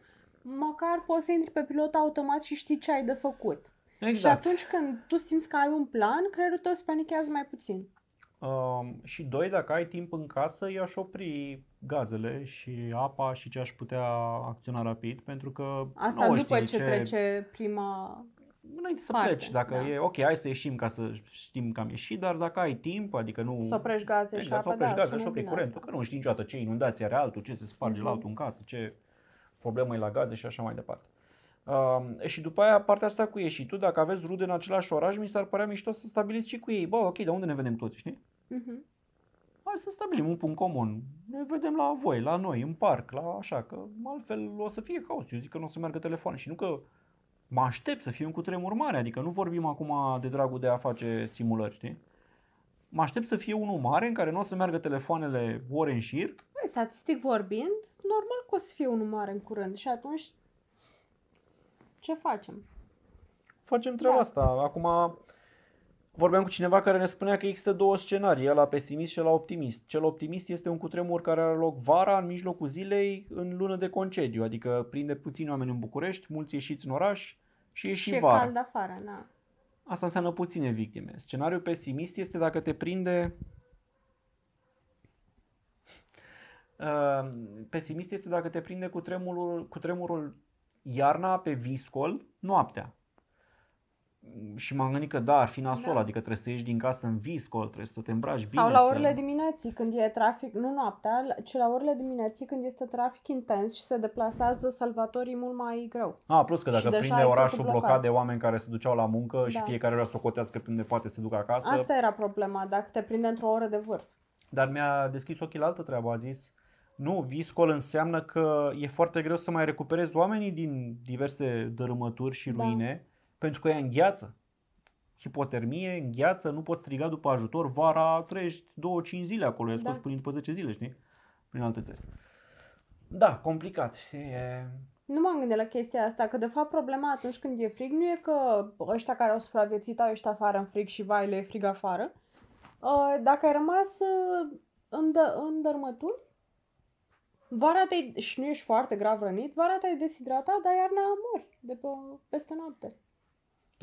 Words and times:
măcar 0.43 1.03
poți 1.07 1.25
să 1.25 1.33
intri 1.33 1.51
pe 1.51 1.63
pilot 1.63 1.95
automat 1.95 2.43
și 2.43 2.55
știi 2.55 2.79
ce 2.79 2.93
ai 2.93 3.05
de 3.05 3.13
făcut. 3.13 3.72
Și 4.03 4.09
Exact. 4.09 4.39
atunci 4.39 4.65
când 4.67 5.05
tu 5.07 5.17
simți 5.17 5.49
că 5.49 5.57
ai 5.57 5.69
un 5.73 5.85
plan, 5.87 6.31
creierul 6.31 6.59
tău 6.59 6.73
se 6.73 6.83
panichează 6.87 7.31
mai 7.31 7.45
puțin. 7.51 7.89
Um, 8.39 9.01
și 9.05 9.23
doi, 9.25 9.49
dacă 9.49 9.73
ai 9.73 9.87
timp 9.87 10.13
în 10.13 10.27
casă, 10.27 10.71
eu 10.71 10.83
aș 10.83 10.95
opri 10.95 11.63
gazele 11.79 12.45
și 12.45 12.93
apa 12.95 13.35
și 13.35 13.49
ce 13.49 13.59
aș 13.59 13.73
putea 13.73 14.05
acționa 14.49 14.83
rapid, 14.83 15.21
pentru 15.21 15.51
că 15.51 15.87
Asta 15.95 16.27
nu 16.27 16.37
după 16.37 16.55
știi 16.55 16.79
ce, 16.79 16.85
trece 16.85 17.49
prima... 17.53 18.25
Înainte 18.77 19.01
să 19.03 19.13
parte, 19.13 19.29
pleci, 19.29 19.51
dacă 19.51 19.75
da. 19.75 19.89
e 19.89 19.99
ok, 19.99 20.21
hai 20.23 20.37
să 20.37 20.49
ieșim 20.49 20.77
ca 20.77 20.89
să 20.89 21.11
știm 21.31 21.73
că 21.73 21.81
am 21.81 21.89
ieșit, 21.89 22.21
dar 22.21 22.37
dacă 22.37 22.61
ai 22.61 22.75
timp, 22.75 23.15
adică 23.15 23.43
nu... 23.43 23.61
Să 23.61 23.75
oprești 23.75 24.07
gaze 24.07 24.37
și 24.37 24.43
Exact, 24.43 24.67
apă, 24.67 24.73
oprești 24.75 24.95
da, 24.95 25.01
gaze 25.01 25.11
sună 25.11 25.21
și 25.23 25.27
opri 25.29 25.41
bine 25.41 25.53
curentul, 25.53 25.79
asta. 25.79 25.91
că 25.91 25.97
nu 25.97 26.03
știi 26.03 26.17
niciodată 26.17 26.43
ce 26.43 26.57
inundație 26.59 27.05
are 27.05 27.15
altul, 27.15 27.43
ce 27.43 27.55
se 27.55 27.65
sparge 27.65 27.97
la 27.99 28.03
Mhm. 28.05 28.13
altul 28.13 28.29
în 28.29 28.35
casă, 28.35 28.63
ce 28.65 28.95
problemă 29.59 29.95
e 29.95 29.99
la 29.99 30.11
gaze 30.11 30.35
și 30.35 30.47
așa 30.47 30.63
mai 30.63 30.75
departe. 30.75 31.07
Uh, 31.65 32.27
și 32.27 32.41
după 32.41 32.63
aia 32.63 32.81
partea 32.81 33.07
asta 33.07 33.27
cu 33.27 33.39
ieșitul, 33.39 33.79
dacă 33.79 34.01
aveți 34.01 34.27
rude 34.27 34.45
în 34.45 34.51
același 34.51 34.93
oraș, 34.93 35.17
mi 35.17 35.29
s-ar 35.29 35.45
părea 35.45 35.67
mișto 35.67 35.91
să 35.91 36.07
stabiliți 36.07 36.49
și 36.49 36.59
cu 36.59 36.71
ei. 36.71 36.87
Bă, 36.87 36.97
ok, 36.97 37.19
dar 37.19 37.35
unde 37.35 37.47
ne 37.47 37.55
vedem 37.55 37.77
toți, 37.77 37.99
știi? 37.99 38.23
Mhm. 38.47 38.85
Hai 39.65 39.75
să 39.77 39.91
stabilim 39.91 40.29
un 40.29 40.37
punct 40.37 40.57
comun. 40.57 41.01
Ne 41.31 41.45
vedem 41.49 41.75
la 41.75 41.95
voi, 42.03 42.21
la 42.21 42.37
noi, 42.37 42.61
în 42.63 42.73
parc, 42.73 43.11
la 43.11 43.37
așa, 43.39 43.63
că 43.63 43.79
altfel 44.05 44.51
o 44.59 44.69
să 44.69 44.81
fie 44.81 45.05
haos. 45.09 45.31
Eu 45.31 45.39
zic 45.39 45.51
că 45.51 45.59
nu 45.59 45.65
o 45.65 45.69
să 45.69 45.79
meargă 45.79 45.99
telefon 45.99 46.37
și 46.37 46.49
nu 46.49 46.55
că 46.55 46.81
mă 47.49 47.61
aștept 47.61 48.03
să 48.03 48.11
fie 48.11 48.27
un 48.27 48.33
cutremur 48.33 48.73
mare, 48.73 48.97
adică 48.97 49.21
nu 49.21 49.31
vorbim 49.31 49.65
acum 49.65 50.21
de 50.21 50.29
dragul 50.29 50.61
de 50.61 50.69
a 50.69 50.77
face 50.77 51.27
simulări, 51.27 51.75
știi? 51.75 51.99
Mă 52.89 53.03
aștept 53.03 53.27
să 53.27 53.37
fie 53.37 53.53
unul 53.53 53.79
mare 53.79 54.07
în 54.07 54.15
care 54.15 54.31
nu 54.31 54.39
o 54.39 54.43
să 54.43 54.57
meargă 54.57 54.79
telefoanele 54.79 55.65
ore 55.71 55.93
în 55.93 56.01
șir. 56.01 56.27
Băi, 56.27 56.65
statistic 56.65 57.21
vorbind, 57.21 57.81
normal 58.03 58.41
că 58.49 58.55
o 58.55 58.59
să 58.59 58.73
fie 58.75 58.87
unul 58.87 59.07
mare 59.07 59.31
în 59.31 59.41
curând 59.41 59.77
și 59.77 59.89
atunci 59.89 60.31
ce 62.03 62.15
facem? 62.15 62.65
Facem 63.63 63.97
treaba 63.97 64.15
Da. 64.15 64.21
asta. 64.21 64.41
Acum 64.41 65.19
vorbeam 66.11 66.43
cu 66.43 66.49
cineva 66.49 66.81
care 66.81 66.99
ne 66.99 67.07
spunea 67.07 67.37
că 67.37 67.47
există 67.47 67.73
două 67.73 67.97
scenarii, 67.97 68.47
la 68.47 68.67
pesimist 68.67 69.13
și 69.13 69.19
la 69.19 69.31
optimist. 69.31 69.87
Cel 69.87 70.05
optimist 70.05 70.49
este 70.49 70.69
un 70.69 70.79
cutremur 70.79 71.21
care 71.21 71.41
are 71.41 71.57
loc 71.57 71.77
vara, 71.77 72.19
în 72.19 72.27
mijlocul 72.27 72.67
zilei, 72.67 73.27
în 73.31 73.57
lună 73.57 73.77
de 73.77 73.89
concediu, 73.89 74.43
adică 74.43 74.87
prinde 74.91 75.15
puțini 75.15 75.51
oameni 75.51 75.71
în 75.71 75.79
București, 75.79 76.27
mulți 76.33 76.55
ieșiți 76.55 76.87
în 76.87 76.93
oraș 76.93 77.37
și 77.73 77.89
e 77.89 77.95
și, 77.95 78.03
și 78.11 78.15
e 78.15 78.19
vara. 78.21 78.39
cald 78.39 78.57
afară, 78.57 79.03
da. 79.05 79.27
Asta 79.83 80.07
înseamnă 80.07 80.33
puține 80.33 80.71
victime. 80.71 81.13
Scenariul 81.17 81.61
pesimist 81.61 82.17
este 82.17 82.39
dacă 82.39 82.61
te 82.61 82.75
prinde... 82.75 83.35
Uh, 86.79 87.33
pesimist 87.69 88.13
este 88.13 88.29
dacă 88.29 88.49
te 88.49 88.61
prinde 88.61 88.87
cu 88.87 89.01
tremurul, 89.01 89.69
cu 89.69 89.79
tremurul 89.79 90.37
iarna 90.83 91.39
pe 91.39 91.53
viscol 91.53 92.27
noaptea. 92.39 92.95
și 94.57 94.77
m-am 94.77 94.91
gândit 94.91 95.11
că 95.11 95.19
da, 95.19 95.41
ar 95.41 95.49
fi 95.49 95.61
nasol, 95.61 95.93
Da. 95.95 96.01
adică 96.01 96.19
trebuie 96.19 96.37
să 96.39 96.51
ieși 96.51 96.65
din 96.65 96.79
casă 96.79 97.07
în 97.07 97.19
viscol, 97.19 97.65
trebuie 97.65 97.87
să 97.87 98.01
te 98.01 98.11
îmbraci 98.11 98.43
Sau 98.43 98.67
bine. 98.67 98.79
la 98.79 98.85
orele 98.87 99.09
să... 99.09 99.15
dimineții, 99.15 99.73
când 99.73 99.93
e 99.97 100.09
trafic, 100.09 100.55
nu 100.55 100.73
noaptea, 100.73 101.27
ci 101.45 101.53
la 101.53 101.69
orele 101.69 101.95
dimineții, 101.95 102.47
când 102.47 102.65
este 102.65 102.85
trafic 102.85 103.29
intens 103.29 103.75
și 103.75 103.83
se 103.83 103.97
deplasează 103.97 104.69
salvatorii 104.69 105.37
mult 105.37 105.57
mai 105.57 105.87
greu. 105.91 106.19
A, 106.27 106.45
plus 106.45 106.63
că 106.63 106.71
Și 106.71 106.77
dacă 106.77 106.89
deja 106.89 106.99
prinde 107.01 107.15
ai 107.15 107.23
totul 107.23 107.39
orașul 107.39 107.63
blocat. 107.63 107.81
blocat. 107.81 108.01
de 108.03 108.09
oameni 108.09 108.41
care 108.41 108.57
se 108.57 108.71
duceau 108.71 108.95
la 108.95 109.07
muncă 109.07 109.45
și 109.49 109.57
Da. 109.57 109.63
fiecare 109.63 109.95
vrea 109.95 110.07
să 110.07 110.13
o 110.17 110.21
cotească 110.21 110.59
pe 110.59 110.71
unde 110.71 110.83
poate 110.83 111.09
să 111.09 111.21
ducă 111.21 111.37
acasă. 111.37 111.69
Asta 111.73 111.97
era 111.97 112.13
problema, 112.13 112.67
dacă 112.67 112.89
te 112.93 113.03
prinde 113.03 113.27
într-o 113.27 113.49
oră 113.51 113.67
de 113.67 113.77
vârf. 113.77 114.05
Dar 114.49 114.69
mi-a 114.69 115.09
deschis 115.09 115.41
ochii 115.41 115.59
la 115.59 115.67
altă 115.67 115.83
treabă, 115.83 116.11
a 116.13 116.17
zis 116.17 116.55
nu, 117.03 117.21
viscol 117.21 117.69
înseamnă 117.69 118.23
că 118.23 118.71
e 118.79 118.87
foarte 118.87 119.23
greu 119.23 119.37
să 119.37 119.51
mai 119.51 119.65
recuperezi 119.65 120.17
oamenii 120.17 120.51
din 120.51 120.97
diverse 121.05 121.73
dărâmături 121.75 122.35
și 122.35 122.51
Da. 122.51 122.63
ruine 122.63 123.07
pentru 123.39 123.61
că 123.61 123.69
ea 123.69 123.77
îngheață. 123.77 124.37
Hipotermie, 125.19 126.01
îngheață, 126.05 126.51
nu 126.51 126.63
poți 126.63 126.81
striga 126.81 127.09
după 127.09 127.31
ajutor, 127.31 127.73
vara 127.73 128.25
trăiești 128.27 128.65
2-5 128.75 129.23
zile 129.23 129.45
acolo, 129.45 129.71
i-a 129.71 129.77
scos 129.77 129.95
Da. 129.95 130.01
până 130.01 130.15
după 130.15 130.31
10 130.31 130.53
zile, 130.53 130.73
știi? 130.73 130.97
Prin 131.49 131.63
alte 131.63 131.81
țări. 131.81 131.99
Da, 133.09 133.37
complicat. 133.37 133.97
E... 134.13 134.67
Nu 135.05 135.21
m-am 135.21 135.39
gândit 135.39 135.57
la 135.57 135.65
chestia 135.65 136.05
asta, 136.05 136.27
că 136.27 136.37
de 136.37 136.47
fapt 136.47 136.71
problema 136.71 137.13
atunci 137.13 137.39
când 137.39 137.61
e 137.61 137.69
frig 137.69 137.91
nu 137.93 138.05
e 138.05 138.21
că 138.23 138.67
ăștia 138.81 139.17
care 139.17 139.31
au 139.31 139.39
supraviețuit 139.39 140.01
au 140.01 140.09
ieșit 140.09 140.27
afară 140.27 140.59
în 140.59 140.65
frig 140.65 140.89
și 140.89 141.03
vai 141.03 141.29
le 141.29 141.37
e 141.37 141.43
frig 141.43 141.65
afară. 141.65 142.13
Uh, 142.81 143.17
Dacă 143.23 143.47
ai 143.47 143.53
rămas 143.53 143.99
uh, 143.99 144.59
în, 144.89 145.13
dă, 145.13 145.43
în 145.49 145.63
dărmături, 145.63 146.19
vara 147.59 147.87
te 147.89 148.21
și 148.21 148.41
nu 148.41 148.47
ești 148.47 148.65
foarte 148.65 148.97
grav 148.97 149.23
rănit, 149.23 149.55
vara 149.55 149.79
te-ai 149.79 149.97
deshidratat, 149.97 150.61
dar 150.63 150.75
iarna 150.75 151.01
mori 151.33 151.59
de 151.61 151.75
pe, 151.81 151.87
peste 152.29 152.55
noapte. 152.55 152.97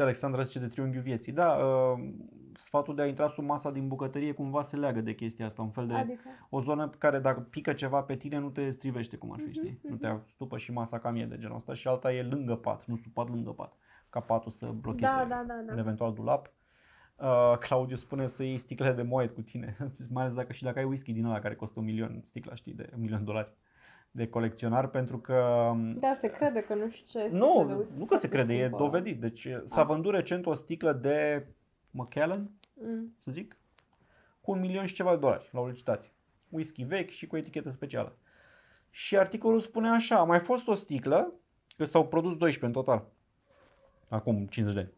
Alexandra 0.01 0.41
zice 0.41 0.59
de 0.59 0.67
triunghiul 0.67 1.03
vieții. 1.03 1.31
Da, 1.31 1.53
uh, 1.53 1.99
sfatul 2.53 2.95
de 2.95 3.01
a 3.01 3.05
intra 3.05 3.27
sub 3.27 3.43
masa 3.43 3.71
din 3.71 3.87
bucătărie 3.87 4.33
cumva 4.33 4.61
se 4.61 4.75
leagă 4.75 5.01
de 5.01 5.15
chestia 5.15 5.45
asta, 5.45 5.61
un 5.61 5.69
fel 5.69 5.85
de 5.85 5.93
Adică, 5.93 6.29
o 6.49 6.61
zonă 6.61 6.87
pe 6.87 6.97
care 6.97 7.19
dacă 7.19 7.39
pică 7.39 7.73
ceva 7.73 8.01
pe 8.01 8.15
tine 8.15 8.37
nu 8.37 8.49
te 8.49 8.69
strivește 8.69 9.17
cum 9.17 9.31
ar 9.31 9.39
fi, 9.39 9.43
Mhm, 9.43 9.53
știi? 9.53 9.79
Nu 9.83 9.89
mhm. 9.89 9.99
te 9.99 10.29
stupă 10.29 10.57
și 10.57 10.71
masa 10.71 10.99
cam 10.99 11.15
e 11.15 11.25
de 11.25 11.37
genul 11.37 11.55
ăsta 11.55 11.73
și 11.73 11.87
alta 11.87 12.13
e 12.13 12.23
lângă 12.23 12.55
pat, 12.55 12.85
nu 12.85 12.95
sub 12.95 13.11
pat, 13.11 13.29
lângă 13.29 13.51
pat. 13.51 13.73
Ca 14.09 14.19
patul 14.19 14.51
să 14.51 14.65
blocheze 14.65 15.05
da, 15.05 15.25
da, 15.29 15.43
da, 15.47 15.53
un 15.53 15.65
da. 15.65 15.79
eventual 15.79 16.13
dulap. 16.13 16.51
Uh, 17.21 17.57
Claudiu 17.59 17.95
spune 17.95 18.25
să 18.25 18.43
iei 18.43 18.57
sticlele 18.57 18.93
de 18.93 19.01
moet 19.01 19.33
cu 19.33 19.41
tine, 19.41 19.77
mai 20.13 20.23
ales 20.23 20.35
dacă 20.35 20.53
și 20.53 20.63
dacă 20.63 20.79
ai 20.79 20.85
whisky 20.85 21.13
din 21.13 21.25
ăla 21.25 21.39
care 21.39 21.55
costă 21.55 21.79
un 21.79 21.85
milion 21.85 22.21
sticla, 22.25 22.55
știi, 22.55 22.73
de 22.73 22.89
un 22.95 23.01
milion 23.01 23.17
de 23.19 23.23
dolari 23.25 23.51
de 24.11 24.27
colecționar, 24.27 24.87
pentru 24.87 25.17
că 25.19 25.71
Da, 25.95 26.13
se 26.13 26.27
crede 26.31 26.61
că 26.61 26.73
nu 26.73 26.89
știu 26.89 27.19
ce 27.19 27.25
este. 27.25 27.37
nu, 27.37 27.65
de 27.67 27.73
whisky 27.73 27.97
nu 27.97 28.05
că 28.05 28.15
se 28.15 28.27
foarte 28.27 28.45
crede, 28.45 28.61
e 28.63 28.65
scumpă. 28.67 28.83
dovedit. 28.83 29.19
Deci 29.19 29.47
s-a 29.65 29.81
Ah. 29.81 29.87
vândut 29.87 30.13
recent 30.13 30.45
o 30.45 30.53
sticlă 30.53 30.93
de 30.93 31.45
Macallan, 31.91 32.49
Mm. 32.81 33.15
să 33.19 33.31
zic, 33.31 33.57
cu 34.41 34.51
un 34.51 34.59
milion 34.59 34.85
și 34.85 34.93
ceva 34.93 35.09
de 35.13 35.17
dolari 35.19 35.49
la 35.51 35.59
o 35.59 35.67
licitație. 35.67 36.11
Whisky 36.49 36.83
vechi 36.83 37.09
și 37.09 37.27
cu 37.27 37.37
etichetă 37.37 37.69
specială. 37.69 38.17
Și 38.89 39.17
articolul 39.17 39.59
spune 39.59 39.89
așa, 39.89 40.15
a 40.19 40.23
mai 40.23 40.39
fost 40.39 40.67
o 40.67 40.73
sticlă, 40.73 41.33
că 41.77 41.83
s-au 41.85 42.07
produs 42.07 42.37
12 42.37 42.65
în 42.65 42.71
total, 42.83 43.05
acum 44.07 44.45
50 44.45 44.73
de 44.75 44.79
ani. 44.79 44.97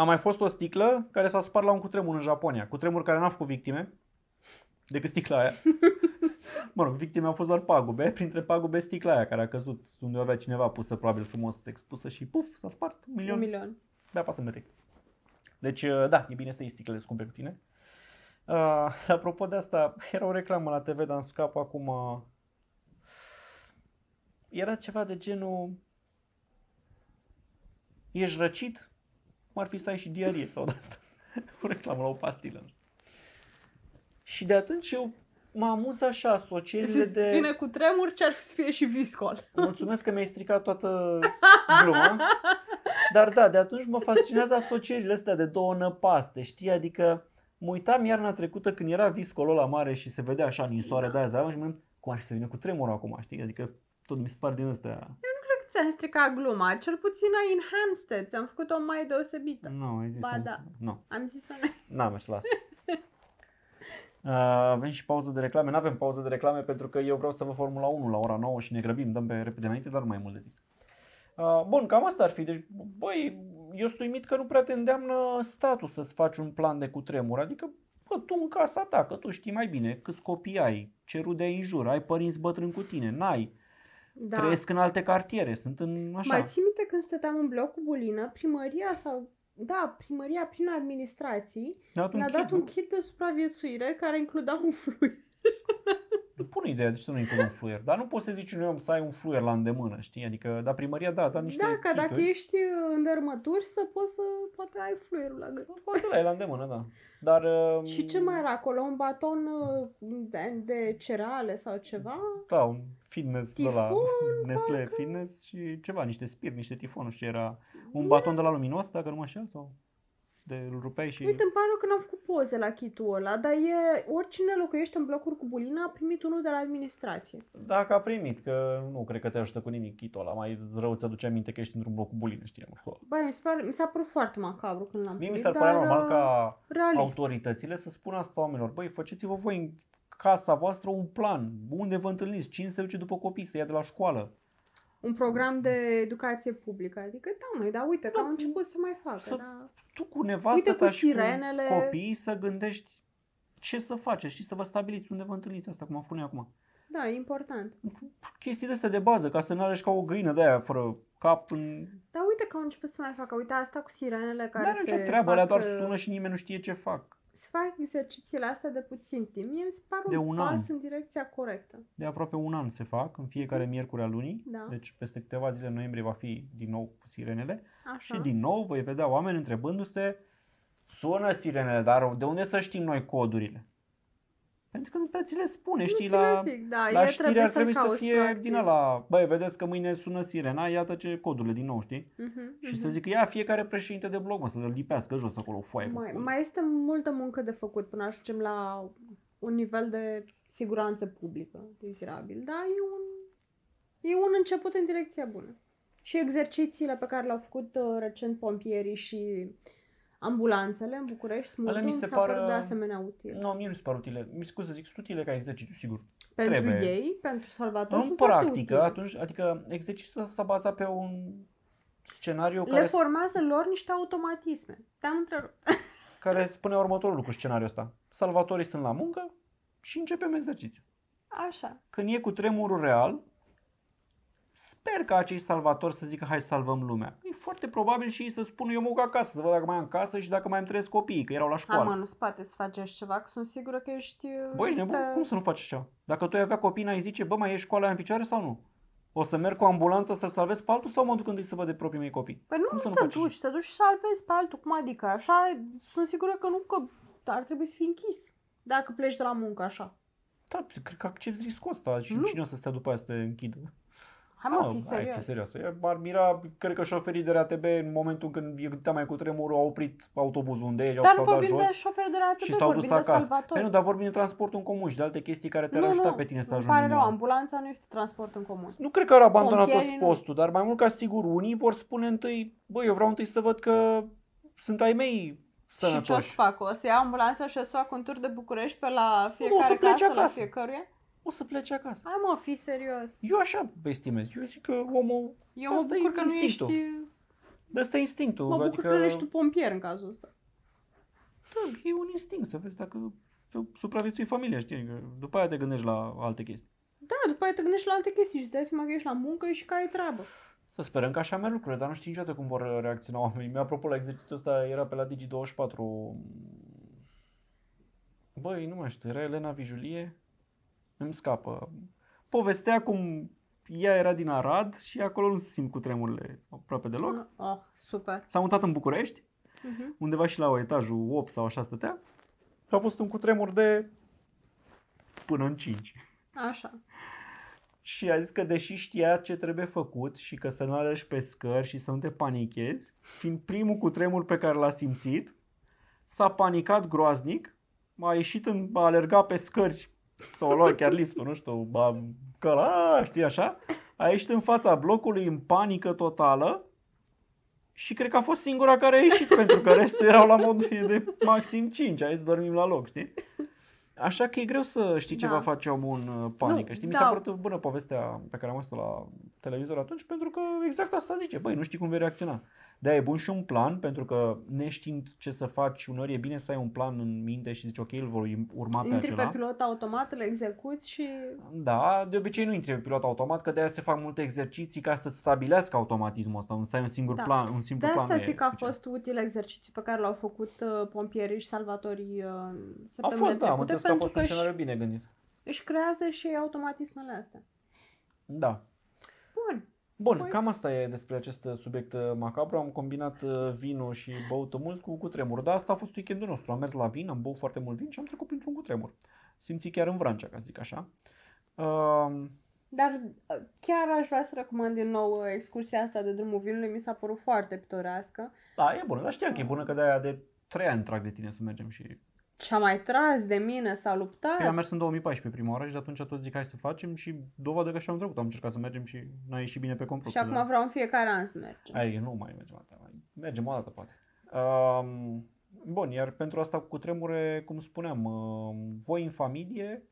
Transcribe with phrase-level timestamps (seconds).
[0.00, 3.18] A mai fost o sticlă care s-a spart la un cutremur în Japonia, cutremur care
[3.18, 3.92] n-a făcut victime,
[4.86, 5.52] decât sticla aia.
[6.74, 10.18] mă rog, victime au fost doar pagube, printre pagube sticla aia care a căzut unde
[10.18, 13.76] o avea cineva pusă probabil frumos expusă și puf, s-a spart un milion Un milion.
[14.12, 14.66] bea pasă metec.
[15.58, 17.58] Deci, uh, da, e bine să iei sticlele scumpe cu tine.
[18.44, 21.86] Uh, apropo de asta, era o reclamă la TV, dar îmi scap acum.
[21.86, 22.18] uh,
[24.48, 25.72] Era ceva de genul...
[28.10, 28.89] Ești răcit?
[29.60, 30.96] Cum ar fi să ai și diarie sau de asta.
[31.62, 32.58] o reclamă la o pastilă.
[32.62, 32.78] nu știu.
[34.22, 35.12] Și de atunci eu
[35.52, 37.30] mă amuz așa asocierile de...
[37.32, 39.38] Vine cu tremur, ce ar fi să fie și viscol.
[39.54, 41.18] Mulțumesc că mi-ai stricat toată
[41.82, 42.16] gluma.
[43.12, 46.70] Dar da, de atunci mă fascinează asocierile astea de două năpaste, știi?
[46.70, 47.26] Adică
[47.58, 51.12] mă uitam iarna trecută când era viscolul la mare și se vedea așa ninsoare Da.
[51.12, 53.42] de aia, dar și mă gândeam, cum ar fi să vină cu tremurul acum, știi?
[53.42, 53.70] Adică
[54.06, 54.94] tot mi se par din astea.
[54.94, 55.39] Cred că
[55.70, 56.74] ți-am stricat gluma.
[56.74, 58.28] Cel puțin ai enhanced it.
[58.28, 59.68] Ți-am făcut-o mai deosebită.
[59.68, 60.56] Nu, ai zis Ba da.
[60.78, 61.72] Nu, Am zis-o noi.
[61.86, 62.44] n-am să las.
[64.24, 64.32] Uh,
[64.76, 65.70] avem și pauză de reclame.
[65.70, 68.36] Nu avem pauză de reclame pentru că eu vreau să vă Formula 1 la ora
[68.36, 70.62] 9 și ne grăbim, dăm pe repede înainte, dar nu mai e mult de zis.
[71.36, 72.42] Uh, bun, cam asta ar fi.
[72.42, 72.64] Deci,
[72.98, 73.40] băi,
[73.74, 77.38] eu sunt uimit că nu prea te îndeamnă statul să-ți faci un plan de cutremur.
[77.38, 77.70] Adică,
[78.08, 81.42] bă, tu în casa ta, că tu știi mai bine câți copii ai, ce rude
[81.42, 83.52] ai în jur, ai părinți bătrâni cu tine, n-ai,
[84.14, 84.36] Da.
[84.36, 86.36] trăiesc în alte cartiere, sunt în așa.
[86.36, 89.30] Mai ții minte când stăteam în bloc cu Bulină, primăria sau...
[89.62, 92.64] Da, primăria prin administrații Ne-a dat un ne-a dat kit, un nu?
[92.64, 95.16] kit de supraviețuire care includa un fluier.
[96.48, 97.80] Bună idee, de ce să nu includ un fluier?
[97.80, 100.24] Dar nu poți să zici unui om să ai un fluier la îndemână, știi?
[100.24, 102.28] Adică, dar primăria da, da niște Da, ca dacă kituri.
[102.28, 102.56] ești
[102.94, 104.22] în dărmături să poți să...
[104.56, 105.80] Poate ai fluierul la gât.
[105.80, 106.84] Poate la e la îndemână, da.
[107.20, 107.42] Dar...
[107.78, 108.80] uh, Și ce mai era acolo?
[108.80, 112.16] Un baton uh, de, de cereale sau ceva?
[112.48, 113.98] Da, un fitness de la Tifon,
[114.46, 114.94] Nestle parcă.
[114.94, 117.58] Fitness și ceva, niște spir, niște tifon, nu știu ce era.
[117.92, 119.70] Un baton de la luminos, dacă nu mă înșel, sau
[120.50, 121.22] de îl rupeai și...
[121.24, 124.98] Uite, îmi pare rău că n-am făcut poze la kitul ăla, dar e, oricine locuiește
[124.98, 127.38] în blocuri cu bulină a primit unul de la administrație.
[127.66, 130.94] Dacă a primit, că nu cred că te ajută cu nimic chitul ăla, mai rău
[130.94, 132.64] ți aduce aminte că ești într-un bloc cu bulină, știi?
[133.08, 135.52] Băi, mi, se pare, mi s-a părut foarte macabru când l-am Mie mi primit, s-ar
[135.52, 137.18] părea dar, normal uh, ca realist.
[137.18, 138.70] autoritățile să spună asta oamenilor.
[138.70, 139.70] Băi, faceți-vă voi în
[140.08, 141.50] casa voastră un plan.
[141.70, 142.48] Unde vă întâlniți?
[142.48, 144.32] Cine se duce după copii să ia de la școală?
[145.00, 145.70] Un program de
[146.04, 147.00] educație publică.
[147.00, 149.18] Adică, da, măi, dar uite că Da, au început să mai facă.
[149.18, 149.59] să- Da.
[149.94, 151.66] Tu cu nevastă Uite, cu ta și sirenele.
[151.68, 152.90] cu copiii să gândești
[153.58, 156.48] ce să faceți și să vă stabiliți unde vă întâlniți asta, cum am spune acum.
[156.86, 157.72] da, e important.
[158.38, 160.96] Chestii de astea de bază, ca să nu alegi ca o găină de aia fără
[161.18, 161.86] cap în...
[162.10, 163.34] Dar uite că au început să mai facă.
[163.34, 165.96] Uite asta cu sirenele Nu care are se nicio treabă, fac, alea doar uh, sună
[165.96, 167.16] și nimeni nu știe ce fac.
[167.32, 169.52] Se fac exercițiile astea de puțin timp.
[169.52, 170.74] Mie mi se pare De un, un pas an.
[170.74, 171.78] în direcția corectă.
[171.94, 174.42] De aproape un an se fac, în fiecare miercuri a lunii.
[174.46, 174.66] Da.
[174.70, 177.62] Deci peste câteva zile în noiembrie va fi din nou cu sirenele.
[177.94, 178.14] Așa.
[178.14, 180.24] Și din nou voi vedea oameni întrebându-se
[180.86, 183.66] Sună sirenele, dar de unde să știm noi codurile?
[184.70, 187.02] Pentru că nu prea ți le spune, știi, Nu ți le la, zic, da, la
[187.02, 188.42] e știri trebuie ar să-l trebui să cauți fie proactiv.
[188.42, 192.12] din ăla, băi, vedeți că mâine sună sirena, iată ce codurile din nou, știi?
[192.16, 192.80] Mhm, Și mhm.
[192.80, 195.88] să zică, ia fiecare președinte de blog, mă, să le lipească jos acolo o foaie.
[195.88, 196.22] cu Mai, cod.
[196.22, 198.90] mai este multă muncă de făcut până ajungem la
[199.38, 203.04] un nivel de siguranță publică dezirabil, dar e un,
[204.10, 205.56] e un început în direcția bună.
[206.02, 209.50] Și exercițiile pe care le-au făcut uh, recent pompierii și
[210.20, 213.36] ambulanțele în București, Alea Smurdu, mi mi se s-a părut par, de uh, asemenea util.
[213.38, 214.28] Nu, mie nu se par utile.
[214.32, 216.00] Mi se să zic, sunt utile ca exercițiu, sigur.
[216.34, 216.90] Pentru trebuie.
[216.92, 218.88] ei, pentru salvatori, În sunt foarte practică, utile.
[218.88, 221.32] atunci, adică exercițiul ăsta s-a bazat pe un
[222.02, 224.84] scenariu Le care, formează lor niște automatisme.
[224.98, 225.68] Te-am întrerupt.
[226.20, 227.92] care spune următorul lucru, scenariul ăsta.
[228.08, 229.30] Salvatorii sunt la muncă
[229.80, 230.84] și începem exercițiul.
[231.48, 231.80] Așa.
[231.90, 233.20] Când e cu tremurul real,
[234.68, 237.18] sper ca acei salvatori să zică hai să salvăm lumea.
[237.22, 239.76] E foarte probabil și ei să spună eu mă duc acasă, să văd dacă mai
[239.76, 241.84] am casă și dacă mai îmi trăiesc copiii, că erau la Hai școală.
[241.84, 244.26] mă, în spate să faci așa ceva, că sunt sigură că ești...
[244.56, 244.98] Băi, ești nebun?
[245.12, 245.88] Cum să nu faci așa?
[246.04, 248.40] Dacă tu ai avea copii, n-ai zice, bă, mai e școala aia în picioare sau
[248.42, 248.60] nu?
[249.12, 251.66] O să merg cu ambulanța să-l salvez pe altul sau mă duc întâi să văd
[251.66, 252.42] de proprii mei copii?
[252.46, 254.58] Păi nu, Cum să nu nu te faci duci, te duci și salvezi pe altul,
[254.58, 255.06] cum adică?
[255.06, 255.60] Așa,
[255.92, 256.82] sunt sigură că nu, că
[257.24, 259.94] ar trebui să fii închis dacă pleci de la muncă așa.
[260.48, 262.22] Da, cred că accepti riscul ăsta și Nu.
[262.22, 263.58] cine o să stea după aia să te închidă?
[264.42, 265.14] Hai mă, Ah, fi hai, serios.
[265.16, 265.54] fi serios.
[265.54, 269.56] E- M-ar mira, cred că șoferii de RATB în momentul când e mai cu tremurul
[269.56, 272.24] au oprit autobuzul unde ești, Dar s-au nu dat vorbim jos de șofer de la
[272.36, 273.26] și ATB, s-au vorbim dus de acasă.
[273.26, 273.56] salvator.
[273.56, 275.88] Păi nu, dar vorbim de transportul în comun și de alte chestii care te-ar nu,
[275.88, 277.08] ajuta nu, pe tine să îmi ajungi pare în rău, ăla.
[277.08, 278.68] ambulanța nu este transport în comun.
[278.78, 280.06] Nu cred că ar abandona toți Pompierii nu.
[280.06, 283.40] postul, dar mai mult ca sigur unii vor spune întâi, băi, eu vreau întâi să
[283.40, 284.04] văd că
[284.56, 285.38] sunt ai mei
[285.68, 286.32] Și ce o să sănătoși.
[286.34, 286.60] fac?
[286.60, 289.28] O să iau ambulanța și o să fac un tur de București pe la o
[289.28, 290.34] să fiecare plece casă, la acasă.
[290.34, 290.86] fiecăruia?
[291.30, 292.00] O să plece acasă.
[292.04, 293.18] Hai mă, fi serios.
[293.20, 294.28] Eu așa estimez.
[294.36, 296.74] Eu zic că omul, Eu mă Asta e bucur că nu instinctul.
[296.74, 296.86] ești...
[297.66, 298.44] de ăsta e instinctul.
[298.46, 300.34] Mă bucur adică, că nu ești tu pompier în cazul ăsta.
[301.54, 303.12] da, e un instinct să vezi dacă
[303.74, 304.84] supraviețui familia, știi?
[304.84, 306.70] Că după aia te gândești la alte chestii.
[306.98, 309.12] Da, după aia te gândești la alte chestii și îți dai seama că ești la
[309.12, 310.24] muncă și că ai treabă.
[310.68, 313.52] Să sperăm că așa merg lucrurile, dar nu știu niciodată cum vor reacționa oamenii.
[313.52, 315.74] Mi apropo, la exercițiul ăsta era pe la Digi24.
[318.34, 320.19] Băi, nu mai știu, era Elena Vijulie?
[321.02, 321.70] Îmi scapă.
[322.28, 323.30] Povestea cum
[323.66, 327.26] ea era din Arad și acolo nu se simt cu tremurile aproape deloc.
[327.36, 328.22] Oh, super.
[328.26, 329.22] S-a mutat în București,
[329.60, 329.96] Uh-huh.
[329.98, 331.98] undeva și la etajul 8 sau așa stătea.
[332.68, 333.90] Și a fost un cutremur de
[335.26, 335.94] până în 5.
[336.34, 336.78] Așa.
[337.80, 341.18] Și a zis că deși știa ce trebuie făcut și că să nu alergi pe
[341.18, 345.34] scări și să nu te panichezi, fiind primul cutremur pe care l-a simțit,
[346.04, 347.56] s-a panicat groaznic,
[348.00, 349.90] a ieșit în, a alergat pe scări
[350.34, 352.02] sau a luat chiar liftul, nu știu, ba,
[352.38, 353.58] că la, știi așa,
[353.96, 356.64] a ieșit în fața blocului în panică totală
[357.72, 360.66] și cred că a fost singura care a ieșit, pentru că restul erau la mod
[360.66, 363.12] de maxim 5, aici dormim la loc, știi?
[363.96, 365.32] Așa că e greu să știi ce Da.
[365.32, 366.68] va face omul în uh, panică.
[366.68, 366.86] Nu, știi?
[366.86, 366.98] Mi da.
[366.98, 369.06] s-a părut bună povestea pe care am văzut la
[369.40, 371.38] televizor atunci, pentru că exact asta zice.
[371.38, 372.42] Băi, nu știi cum vei reacționa.
[372.82, 376.36] De e bun și un plan, pentru că neștiind ce să faci, uneori e bine
[376.36, 379.28] să ai un plan în minte și zici, ok, îl vor urma pe Intri acela.
[379.28, 381.08] pe pilot automat, le execuți și...
[381.52, 384.80] Da, de obicei nu intri pe pilot automat, că de aia se fac multe exerciții
[384.80, 387.22] ca să-ți stabilească automatismul ăsta, să ai un singur Da.
[387.22, 388.04] plan, un simplu De plan.
[388.04, 388.72] asta nu e zic că a suficient.
[388.72, 392.54] fost util exercițiul pe care l-au făcut uh, pompierii și salvatorii uh, A
[392.86, 395.02] săptămânile fost, da, am trecute, înțeles că a pentru fost un își, scenariu bine gândit.
[395.42, 397.42] își creează și ei automatismele astea.
[398.24, 398.64] Da.
[400.02, 400.16] Bun.
[400.16, 402.56] Bun, Păi- cam asta e despre acest subiect uh, macabru.
[402.56, 405.40] Am combinat uh, vinul și băutul mult cu cutremur.
[405.40, 406.52] Dar asta a fost weekendul nostru.
[406.52, 408.94] Am mers la vin, am băut foarte mult vin și am trecut printr-un cutremur.
[409.38, 410.88] Simți chiar în Vrancea, ca să zic așa.
[411.54, 412.24] Uh,
[412.68, 416.68] Dar uh, chiar aș vrea să recomand din nou uh, excursia asta de drumul vinului,
[416.68, 418.32] mi s-a părut foarte pitorească.
[418.56, 421.10] da, e bună, dar știam că e bună că de-aia de 3 ani trag de
[421.10, 421.82] tine să mergem și...
[422.40, 424.36] Ce-a mai tras de mine, s-a luptat.
[424.36, 426.94] Păi am mers în 2014 prima oară și de atunci tot zic hai să facem
[426.94, 428.18] și dovadă că și am trecut.
[428.18, 430.12] Am încercat să mergem și n-a ieșit bine pe complot.
[430.12, 431.76] și acum vreau în fiecare an să mergem.
[431.76, 433.92] Ai, nu mai mergem atâta, mai mergem o dată poate.
[434.32, 435.30] Um,
[435.66, 439.84] bun, iar pentru asta cu tremure, cum spuneam, um, voi în familie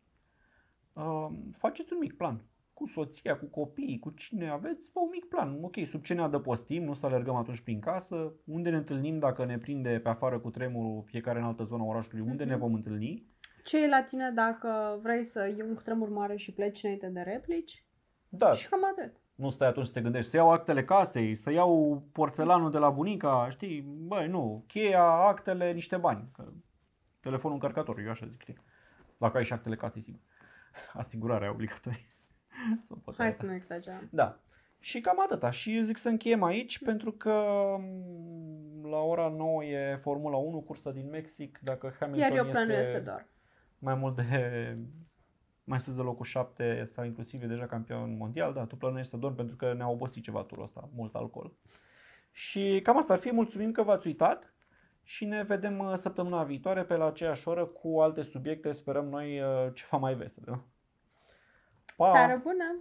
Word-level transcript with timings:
um, 0.92 1.50
faceți 1.52 1.92
un 1.92 1.98
mic 1.98 2.16
plan. 2.16 2.47
Cu 2.78 2.86
soția, 2.86 3.38
cu 3.38 3.46
copiii, 3.46 3.98
cu 3.98 4.10
cine 4.10 4.48
aveți, 4.50 4.90
bă, 4.92 5.00
un 5.00 5.08
mic 5.12 5.24
plan. 5.24 5.58
Ok, 5.62 5.74
sub 5.84 6.02
ce 6.02 6.14
ne 6.14 6.22
adăpostim, 6.22 6.84
nu 6.84 6.94
să 6.94 7.06
alergăm 7.06 7.34
atunci 7.34 7.60
prin 7.60 7.80
casă, 7.80 8.32
unde 8.44 8.70
ne 8.70 8.76
întâlnim 8.76 9.18
dacă 9.18 9.44
ne 9.44 9.58
prinde 9.58 10.00
pe 10.02 10.08
afară 10.08 10.38
cu 10.38 10.50
tremurul 10.50 11.02
fiecare 11.06 11.38
în 11.38 11.44
altă 11.44 11.62
zonă 11.64 11.82
a 11.82 11.86
orașului, 11.86 12.20
unde 12.20 12.42
Mhm. 12.42 12.52
ne 12.52 12.58
vom 12.58 12.74
întâlni. 12.74 13.26
Ce 13.64 13.82
e 13.82 13.88
la 13.88 14.02
tine 14.02 14.30
dacă 14.30 14.98
vrei 15.02 15.24
să 15.24 15.46
iei 15.46 15.62
un 15.68 15.74
cutremur 15.74 16.08
mare 16.08 16.36
și 16.36 16.52
pleci 16.52 16.82
înainte 16.82 17.06
de 17.06 17.20
replici? 17.20 17.84
Da, 18.28 18.52
Și 18.52 18.68
cam 18.68 18.80
atât. 18.84 19.16
nu 19.34 19.50
stai 19.50 19.68
atunci 19.68 19.86
să 19.86 19.92
te 19.92 20.00
gândești, 20.00 20.30
să 20.30 20.36
iau 20.36 20.50
actele 20.50 20.84
casei, 20.84 21.34
să 21.34 21.52
iau 21.52 22.02
porțelanul 22.12 22.70
de 22.70 22.78
la 22.78 22.90
bunica, 22.90 23.46
știi, 23.50 23.80
băi, 23.80 24.28
nu, 24.28 24.64
cheia, 24.66 25.02
actele, 25.04 25.72
niște 25.72 25.96
bani, 25.96 26.28
că 26.32 26.52
telefonul 27.20 27.56
încărcător, 27.62 27.98
eu 27.98 28.10
așa 28.10 28.26
zic, 28.26 28.40
știi, 28.40 28.56
dacă 29.18 29.36
ai 29.36 29.44
și 29.44 29.52
actele 29.52 29.76
casei, 29.76 30.02
sigur, 30.02 30.20
asigurarea 30.92 31.50
obligatorie. 31.50 32.06
Să 32.82 32.92
o 32.92 32.96
poți 33.04 33.18
Hai 33.18 33.26
arăta. 33.26 33.42
să 33.42 33.48
nu 33.48 33.54
exagerăm. 33.54 34.08
Da. 34.10 34.38
Și 34.80 35.00
cam 35.00 35.20
atâta. 35.20 35.50
Și 35.50 35.76
eu 35.76 35.82
zic 35.82 35.96
să 35.96 36.08
încheiem 36.08 36.42
aici 36.42 36.78
pentru 36.82 37.12
că 37.12 37.30
m, 37.78 38.88
la 38.90 38.98
ora 38.98 39.28
9 39.28 39.64
e 39.64 39.96
Formula 39.96 40.36
1, 40.36 40.60
cursa 40.60 40.90
din 40.90 41.08
Mexic. 41.10 41.58
Dacă 41.62 41.94
Hamilton 41.98 42.28
Iar 42.28 42.38
eu 42.38 42.46
iese, 42.46 42.58
plănuiesc 42.58 42.90
să 42.90 43.00
dorm. 43.00 43.26
mai 43.78 43.94
mult 43.94 44.16
de 44.16 44.76
mai 45.70 45.80
sus 45.80 45.96
de 45.96 46.02
locul 46.02 46.24
7 46.24 46.84
sau 46.92 47.04
inclusiv 47.04 47.42
e 47.42 47.46
deja 47.46 47.66
campion 47.66 48.16
mondial, 48.16 48.52
da, 48.52 48.64
tu 48.64 48.76
plănești 48.76 49.10
să 49.10 49.16
dormi 49.16 49.36
pentru 49.36 49.56
că 49.56 49.72
ne-a 49.74 49.88
obosit 49.88 50.22
ceva 50.22 50.42
turul 50.42 50.62
ăsta, 50.64 50.88
mult 50.94 51.14
alcool. 51.14 51.52
Și 52.32 52.80
cam 52.82 52.96
asta 52.96 53.12
ar 53.12 53.18
fi, 53.18 53.32
mulțumim 53.32 53.72
că 53.72 53.82
v-ați 53.82 54.06
uitat 54.06 54.52
și 55.02 55.24
ne 55.24 55.42
vedem 55.42 55.78
uh, 55.78 55.92
săptămâna 55.94 56.44
viitoare 56.44 56.84
pe 56.84 56.96
la 56.96 57.06
aceeași 57.06 57.48
oră 57.48 57.64
cu 57.64 58.00
alte 58.00 58.22
subiecte, 58.22 58.72
sperăm 58.72 59.08
noi 59.08 59.40
uh, 59.40 59.46
ceva 59.74 59.96
mai 59.96 60.14
vesele. 60.14 60.60
Pa! 61.98 62.12
Seară 62.12 62.40
bună! 62.42 62.78